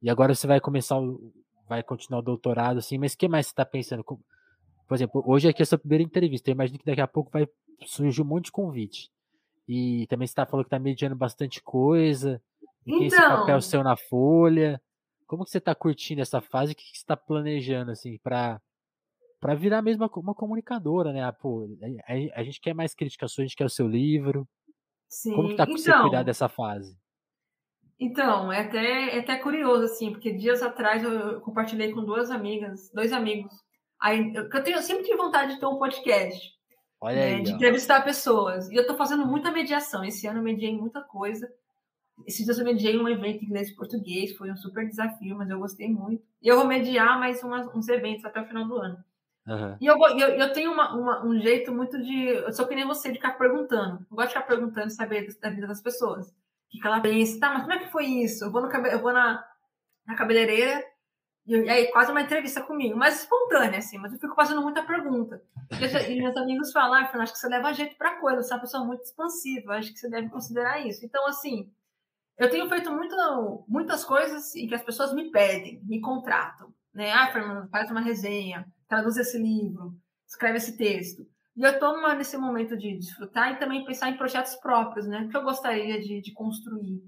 [0.00, 1.32] E agora você vai começar o,
[1.68, 4.04] vai continuar o doutorado, assim, mas o que mais você está pensando?
[4.04, 7.30] Por exemplo, hoje aqui é a sua primeira entrevista, eu imagino que daqui a pouco
[7.30, 7.48] vai
[7.86, 9.10] surgir um monte de convite.
[9.66, 12.40] E também você está falando que está mediando bastante coisa,
[12.86, 13.06] então...
[13.06, 14.80] esse papel então seu na folha.
[15.26, 16.72] Como que você está curtindo essa fase?
[16.72, 18.60] O que você está planejando, assim, para
[19.40, 21.22] para virar mesmo uma comunicadora, né?
[21.22, 21.68] Ah, pô,
[22.08, 24.48] a, a, gente quer mais criticações, a gente quer o seu livro.
[25.06, 25.34] Sim.
[25.34, 26.96] Como que tá então, você cuidar dessa fase?
[28.00, 32.90] Então, é até, é até curioso, assim, porque dias atrás eu compartilhei com duas amigas,
[32.94, 33.52] dois amigos.
[34.00, 36.50] Aí, eu, tenho, eu sempre tive vontade de ter um podcast.
[36.98, 38.70] Olha né, aí, de entrevistar pessoas.
[38.70, 40.02] E eu estou fazendo muita mediação.
[40.02, 41.46] Esse ano eu mediei muita coisa.
[42.26, 45.58] Esses dias eu mediei um evento inglês e português, foi um super desafio, mas eu
[45.58, 46.22] gostei muito.
[46.40, 48.96] E eu vou mediar mais umas, uns eventos até o final do ano.
[49.46, 49.76] Uhum.
[49.80, 52.28] E eu, eu, eu tenho uma, uma, um jeito muito de.
[52.28, 54.06] Eu sou que nem você, de ficar perguntando.
[54.10, 56.32] Eu gosto de ficar perguntando e saber da vida das pessoas
[56.74, 58.44] que, que ela pensa, tá, mas como é que foi isso?
[58.44, 59.44] Eu vou, no, eu vou na,
[60.06, 60.84] na cabeleireira
[61.46, 65.40] e, aí quase uma entrevista comigo, mas espontânea, assim, mas eu fico fazendo muita pergunta.
[65.70, 68.56] E, e meus amigos falam, ah, acho que você leva jeito pra coisa, você é
[68.56, 71.04] uma pessoa muito expansiva, acho que você deve considerar isso.
[71.04, 71.70] Então, assim,
[72.36, 77.12] eu tenho feito muito, muitas coisas em que as pessoas me pedem, me contratam, né?
[77.12, 79.94] Ah, Fernando, faz uma resenha, traduz esse livro,
[80.26, 81.26] escreve esse texto.
[81.56, 85.28] E eu estou nesse momento de desfrutar e também pensar em projetos próprios, né?
[85.30, 87.00] Que eu gostaria de, de construir.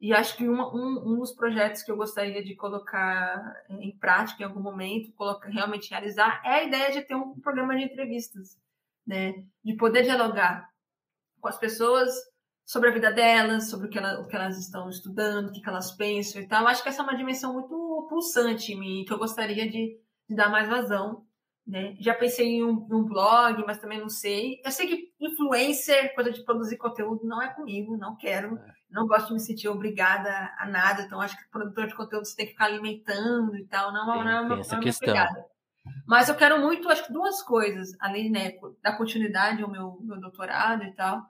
[0.00, 4.42] E acho que uma, um, um dos projetos que eu gostaria de colocar em prática
[4.42, 8.58] em algum momento, colocar, realmente realizar, é a ideia de ter um programa de entrevistas,
[9.06, 9.34] né?
[9.62, 10.68] De poder dialogar
[11.40, 12.14] com as pessoas
[12.64, 15.66] sobre a vida delas, sobre o que, ela, o que elas estão estudando, o que,
[15.68, 16.66] elas pensam e tal.
[16.66, 19.98] Acho que essa é uma dimensão muito pulsante em mim, que eu gostaria de,
[20.28, 21.24] de dar mais vazão.
[21.66, 21.96] Né?
[21.98, 24.60] Já pensei em um, um, blog, mas também não sei.
[24.64, 28.56] Eu sei que influencer, coisa de produzir conteúdo, não é comigo, não quero.
[28.56, 28.74] É.
[28.90, 31.02] Não gosto de me sentir obrigada a nada.
[31.02, 33.92] Então, acho que produtor de conteúdo você tem que ficar alimentando e tal.
[33.92, 35.08] Não, tem, não, não, essa não é questão.
[35.08, 35.46] Pegada.
[36.06, 38.52] Mas eu quero muito, acho que duas coisas, além né,
[38.82, 41.22] da continuidade ao meu, meu doutorado e tal.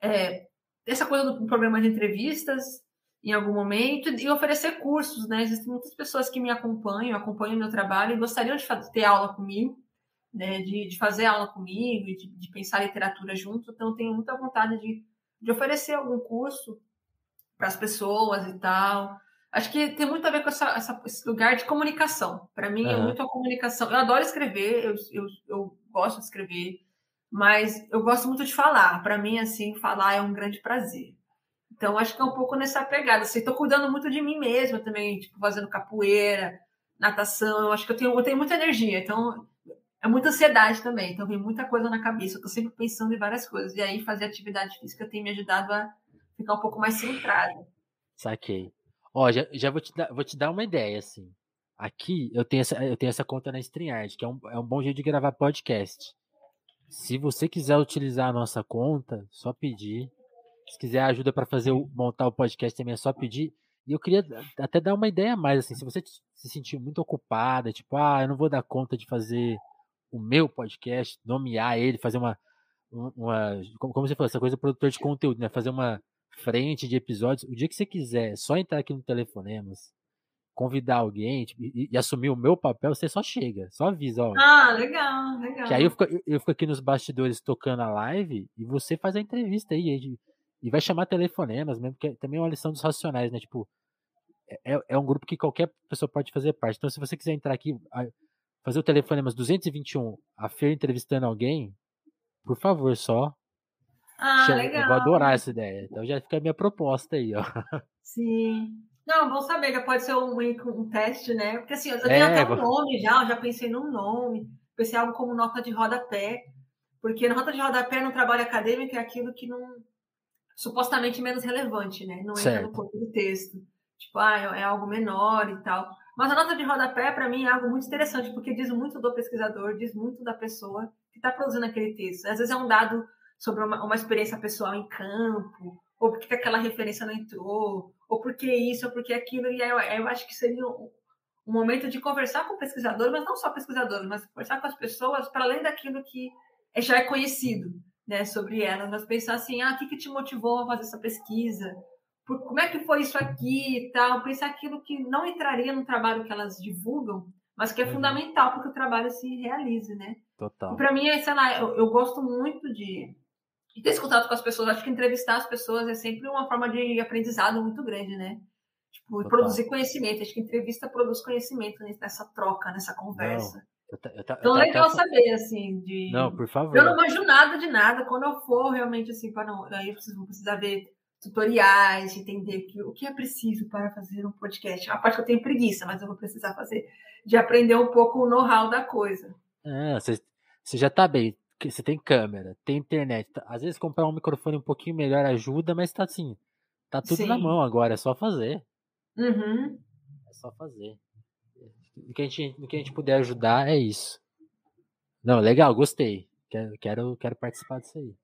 [0.00, 0.49] É,
[0.86, 2.82] essa coisa do programa de entrevistas,
[3.22, 5.42] em algum momento e oferecer cursos, né?
[5.42, 9.34] Existem muitas pessoas que me acompanham, acompanham o meu trabalho e gostariam de ter aula
[9.34, 9.78] comigo,
[10.32, 10.62] né?
[10.62, 13.70] De, de fazer aula comigo e de, de, pensar literatura junto.
[13.70, 15.04] Então, tenho muita vontade de,
[15.40, 16.80] de oferecer algum curso
[17.58, 19.20] para as pessoas e tal.
[19.52, 22.48] Acho que tem muito a ver com essa, essa esse lugar de comunicação.
[22.54, 22.90] Para mim, uhum.
[22.90, 23.90] é muito a comunicação.
[23.90, 26.80] Eu adoro escrever, eu, eu, eu gosto de escrever,
[27.30, 29.02] mas eu gosto muito de falar.
[29.02, 31.14] Para mim, assim, falar é um grande prazer.
[31.70, 33.22] Então, acho que é um pouco nessa pegada.
[33.22, 36.58] Assim, tô cuidando muito de mim mesma também, tipo, fazendo capoeira,
[36.98, 37.60] natação.
[37.60, 38.98] Eu acho que eu tenho, eu tenho muita energia.
[38.98, 39.46] Então,
[40.02, 41.12] é muita ansiedade também.
[41.12, 42.40] Então, vem muita coisa na cabeça.
[42.42, 43.74] Eu sempre pensando em várias coisas.
[43.74, 45.90] E aí, fazer atividade física tem me ajudado a
[46.36, 47.66] ficar um pouco mais centrada.
[48.16, 48.72] Saquei.
[49.14, 51.32] Ó, já, já vou, te dar, vou te dar uma ideia, assim.
[51.78, 54.66] Aqui, eu tenho essa, eu tenho essa conta na StreamYard, que é um, é um
[54.66, 56.14] bom jeito de gravar podcast.
[56.90, 60.10] Se você quiser utilizar a nossa conta, só pedir
[60.70, 63.52] se quiser ajuda para fazer o, montar o podcast também é só pedir.
[63.86, 64.24] E eu queria
[64.56, 66.00] até dar uma ideia a mais, assim, se você
[66.34, 69.56] se sentir muito ocupada, tipo, ah, eu não vou dar conta de fazer
[70.12, 72.38] o meu podcast, nomear ele, fazer uma,
[72.92, 75.48] uma como, você falou, essa coisa produtor de conteúdo, né?
[75.48, 76.00] Fazer uma
[76.38, 77.50] frente de episódios.
[77.50, 79.92] O dia que você quiser, só entrar aqui no Telefonemas,
[80.60, 84.34] convidar alguém tipo, e, e, assumir o meu papel, você só chega, só avisa, ó.
[84.36, 85.66] Ah, legal, legal.
[85.66, 88.94] Que aí eu fico, eu, eu fico aqui nos bastidores tocando a live e você
[88.98, 89.88] faz a entrevista aí.
[89.88, 90.18] aí
[90.62, 93.38] e vai chamar telefonemas mesmo, que também é uma lição dos racionais, né?
[93.38, 93.66] Tipo,
[94.50, 96.76] é, é, é um grupo que qualquer pessoa pode fazer parte.
[96.76, 97.74] Então, se você quiser entrar aqui,
[98.62, 101.74] fazer o telefonemas 221, a Fer entrevistando alguém,
[102.44, 103.32] por favor, só.
[104.18, 104.82] Ah, legal.
[104.82, 105.88] Eu vou adorar essa ideia.
[105.90, 107.42] Então já fica a minha proposta aí, ó.
[108.04, 108.89] Sim.
[109.06, 111.58] Não, bom saber que pode ser um, um teste, né?
[111.58, 114.98] Porque assim, eu tenho é, até um nome já, eu já pensei num nome, pensei
[114.98, 116.44] algo como nota de rodapé,
[117.00, 119.76] porque nota de rodapé no trabalho acadêmico é aquilo que não,
[120.54, 122.22] supostamente menos relevante, né?
[122.24, 122.56] Não certo.
[122.56, 123.56] entra no corpo do texto.
[123.98, 125.90] Tipo, ah, é, é algo menor e tal.
[126.16, 129.14] Mas a nota de rodapé, para mim, é algo muito interessante, porque diz muito do
[129.14, 132.26] pesquisador, diz muito da pessoa que está produzindo aquele texto.
[132.26, 133.06] Às vezes é um dado
[133.38, 138.50] sobre uma, uma experiência pessoal em campo, ou porque aquela referência não entrou, ou porque
[138.50, 139.48] isso, ou porque aquilo.
[139.48, 140.90] E aí eu, eu acho que seria um,
[141.46, 145.28] um momento de conversar com pesquisadores, mas não só pesquisadores, mas conversar com as pessoas
[145.28, 146.30] para além daquilo que
[146.78, 147.68] já é conhecido
[148.08, 150.98] né, sobre elas, mas pensar assim, ah, o que, que te motivou a fazer essa
[150.98, 151.76] pesquisa?
[152.26, 154.22] Por, como é que foi isso aqui e tal?
[154.22, 157.92] Pensar aquilo que não entraria no trabalho que elas divulgam, mas que é uhum.
[157.92, 160.16] fundamental para que o trabalho se realize, né?
[160.38, 160.74] Total.
[160.76, 163.14] Para mim, sei lá, eu, eu gosto muito de,
[163.74, 164.68] de ter esse contato com as pessoas.
[164.68, 168.40] Acho que entrevistar as pessoas é sempre uma forma de aprendizado muito grande, né?
[168.92, 170.22] Tipo, produzir conhecimento.
[170.22, 173.58] Acho que entrevista produz conhecimento nessa troca, nessa conversa.
[173.58, 173.70] Não.
[173.90, 176.10] Eu tá, eu tá, então, eu legal saber, assim, de.
[176.12, 176.76] Não, por favor.
[176.76, 178.04] Eu não manjo nada de nada.
[178.04, 179.64] Quando eu for realmente, assim, para não.
[179.64, 184.24] Aí eu preciso, vou precisar ver tutoriais, entender que, o que é preciso para fazer
[184.24, 184.88] um podcast.
[184.88, 186.88] É uma parte que eu tenho preguiça, mas eu vou precisar fazer,
[187.26, 189.34] de aprender um pouco o know-how da coisa.
[189.64, 190.20] Ah, você,
[190.62, 191.36] você já tá bem.
[191.62, 193.30] Você tem câmera, tem internet.
[193.32, 196.36] Tá, às vezes comprar um microfone um pouquinho melhor ajuda, mas tá assim.
[196.88, 197.26] Tá tudo Sim.
[197.26, 198.64] na mão agora, é só fazer.
[199.16, 199.78] Uhum.
[200.28, 200.98] É só fazer.
[201.96, 204.18] No que, a gente, no que a gente puder ajudar, é isso.
[205.22, 206.26] Não, legal, gostei.
[206.48, 208.14] Quero, quero, quero participar disso aí.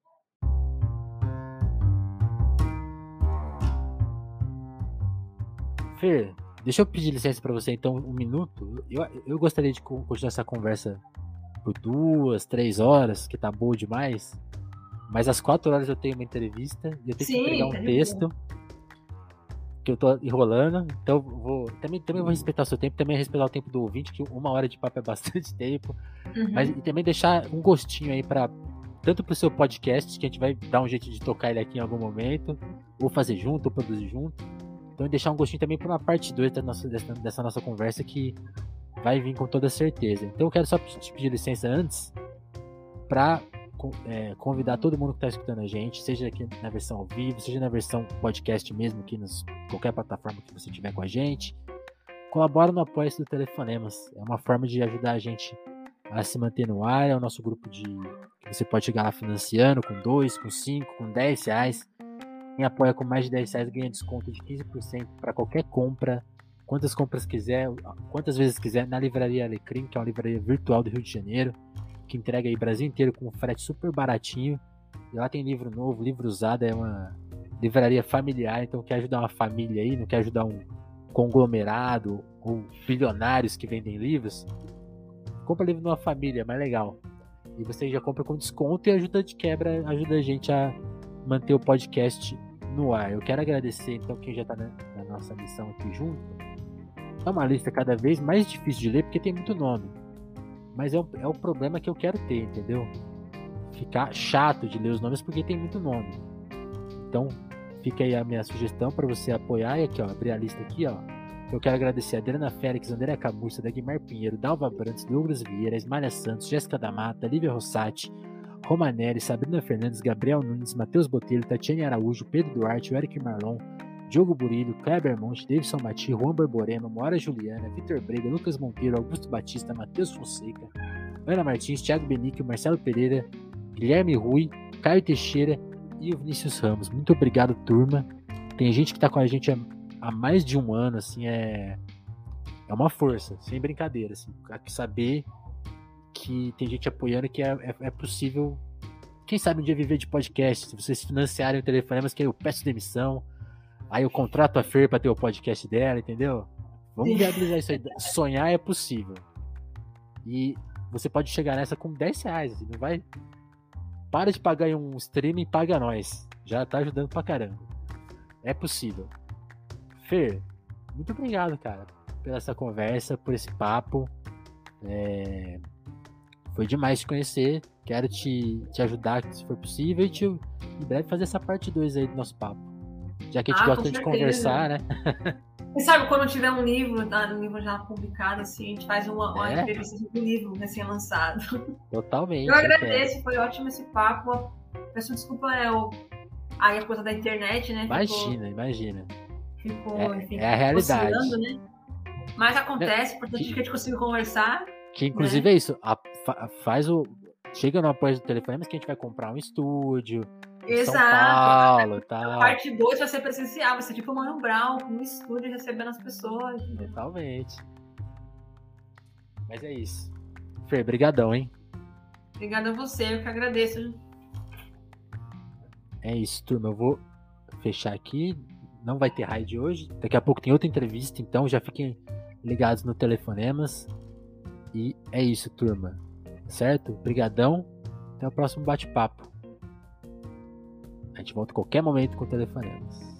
[6.00, 6.34] Fer,
[6.64, 8.84] deixa eu pedir licença para você então um minuto.
[8.90, 11.00] Eu, eu gostaria de continuar essa conversa
[11.66, 14.38] por duas, três horas, que tá boa demais.
[15.10, 17.70] Mas às quatro horas eu tenho uma entrevista e eu tenho Sim, que entregar um
[17.72, 18.32] tá texto
[19.82, 20.86] que eu tô enrolando.
[21.02, 24.12] Então vou também, também vou respeitar o seu tempo, também respeitar o tempo do ouvinte,
[24.12, 25.96] que uma hora de papo é bastante tempo.
[26.36, 26.52] Uhum.
[26.52, 28.48] Mas e também deixar um gostinho aí para
[29.02, 31.78] tanto pro seu podcast, que a gente vai dar um jeito de tocar ele aqui
[31.78, 32.56] em algum momento,
[33.00, 34.44] ou fazer junto, ou produzir junto.
[34.94, 38.34] Então deixar um gostinho também para uma parte 2 dessa, dessa nossa conversa que
[39.02, 40.26] vai vir com toda certeza.
[40.26, 42.12] Então eu quero só te pedir licença antes
[43.08, 43.40] para
[44.06, 47.40] é, convidar todo mundo que está escutando a gente, seja aqui na versão ao vivo,
[47.40, 51.56] seja na versão podcast mesmo, aqui nos qualquer plataforma que você tiver com a gente.
[52.30, 54.12] Colabora no apoio do Telefonemas.
[54.14, 55.56] É uma forma de ajudar a gente
[56.10, 57.08] a se manter no ar.
[57.08, 60.86] É o nosso grupo de que você pode chegar lá financiando com 2, com 5,
[60.98, 61.88] com 10 reais.
[62.56, 66.24] Quem apoia com mais de 10 reais ganha desconto de 15% para qualquer compra
[66.66, 67.68] quantas compras quiser,
[68.10, 71.54] quantas vezes quiser, na Livraria Alecrim, que é uma livraria virtual do Rio de Janeiro,
[72.08, 74.58] que entrega aí o Brasil inteiro com um frete super baratinho.
[75.12, 77.16] E lá tem livro novo, livro usado, é uma
[77.62, 80.58] livraria familiar, então quer ajudar uma família aí, não quer ajudar um
[81.12, 84.44] conglomerado ou bilionários que vendem livros,
[85.46, 86.98] compra livro numa família, é mais legal.
[87.56, 90.74] E você já compra com desconto e ajuda de quebra, ajuda a gente a
[91.26, 92.36] manter o podcast
[92.74, 93.12] no ar.
[93.12, 96.45] Eu quero agradecer então quem já está na, na nossa missão aqui junto
[97.26, 99.90] é uma lista cada vez mais difícil de ler porque tem muito nome.
[100.76, 102.86] Mas é o, é problema que eu quero ter, entendeu?
[103.72, 106.10] Ficar chato de ler os nomes porque tem muito nome.
[107.08, 107.28] Então,
[107.82, 109.78] fica aí a minha sugestão para você apoiar.
[109.78, 110.96] E aqui, ó, abrir a lista aqui, ó.
[111.52, 116.10] Eu quero agradecer a Adriana Félix, André Camurça, Dagmar Pinheiro, Dalva Brandes, Douglas Vieira, Ismália
[116.10, 118.12] Santos, Jéssica da Mata, Lívia Rossati,
[118.66, 123.58] Romanelli, Sabrina Fernandes, Gabriel Nunes, Matheus Botelho, Tatiane Araújo, Pedro Duarte, Eric Marlon,
[124.08, 129.28] Diogo Burilho, Kleber Monte, Davidson Mati, Juan Borborema, Mora Juliana, Vitor Brega, Lucas Monteiro, Augusto
[129.28, 130.68] Batista, Matheus Fonseca,
[131.26, 133.26] Ana Martins, Thiago Benício, Marcelo Pereira,
[133.74, 134.48] Guilherme Rui,
[134.80, 135.58] Caio Teixeira
[136.00, 136.88] e o Vinícius Ramos.
[136.88, 138.06] Muito obrigado, turma.
[138.56, 139.50] Tem gente que está com a gente
[140.00, 141.76] há, mais de um ano, assim, é,
[142.68, 144.32] é uma força, sem brincadeira, assim,
[144.68, 145.24] saber
[146.14, 148.56] que tem gente apoiando que é, é, é possível,
[149.26, 152.64] quem sabe um dia viver de podcast, se vocês financiarem o Telefonemas, que eu peço
[152.64, 153.22] demissão,
[153.90, 156.46] Aí eu contrato a Fer pra ter o podcast dela, entendeu?
[156.94, 157.82] Vamos viabilizar isso aí.
[157.98, 159.14] Sonhar é possível.
[160.24, 160.56] E
[160.90, 162.52] você pode chegar nessa com 10 reais.
[162.52, 163.02] Assim, não vai.
[164.10, 166.26] Para de pagar um streaming e paga nós.
[166.44, 167.58] Já tá ajudando pra caramba.
[168.42, 169.08] É possível.
[170.08, 170.40] Fer,
[170.94, 171.86] muito obrigado, cara,
[172.22, 174.08] pela essa conversa, por esse papo.
[174.84, 175.60] É...
[176.54, 177.60] Foi demais te conhecer.
[177.84, 181.96] Quero te, te ajudar se for possível e te, em breve fazer essa parte 2
[181.96, 182.75] aí do nosso papo.
[183.30, 184.78] Já que a gente ah, gosta de conversar, né?
[185.76, 189.06] Quem sabe quando tiver um livro, tá, um livro já publicado, assim, a gente faz
[189.08, 189.60] uma, uma é?
[189.60, 191.66] entrevista do livro recém-lançado.
[191.90, 192.48] Totalmente.
[192.48, 194.50] Eu agradeço, foi ótimo esse papo.
[194.94, 195.90] Peço desculpa, é o,
[196.58, 197.84] aí a coisa da internet, né?
[197.84, 199.04] Imagina, ficou, imagina.
[199.58, 201.36] Ficou, é, enfim, é a realidade.
[201.38, 201.60] Né?
[202.36, 204.64] Mas acontece, importante que, a gente consiga conversar.
[204.94, 205.52] Que inclusive né?
[205.52, 205.98] é isso, a,
[206.64, 207.06] faz o.
[207.52, 210.26] Chega no apoio do telefone, mas que a gente vai comprar um estúdio,
[210.66, 210.96] Exato.
[210.96, 212.38] São Paulo, tá.
[212.38, 215.98] Parte 2 vai ser presencial, vai ser tipo o Mano Brown, um estúdio recebendo as
[215.98, 216.62] pessoas.
[216.76, 217.56] Totalmente.
[219.48, 220.12] Mas é isso.
[220.68, 221.50] Fer, brigadão, hein?
[222.34, 223.94] Obrigada a você, eu que agradeço.
[226.02, 226.68] É isso, turma.
[226.68, 227.00] Eu vou
[227.62, 228.36] fechar aqui.
[228.84, 229.88] Não vai ter raid hoje.
[230.00, 231.98] Daqui a pouco tem outra entrevista, então já fiquem
[232.44, 233.88] ligados no Telefonemas.
[234.74, 235.98] E é isso, turma.
[236.46, 236.92] Certo?
[236.92, 237.66] Brigadão.
[238.16, 239.30] Até o próximo bate-papo.
[241.26, 243.15] Gente volta a qualquer momento com Telefonemas.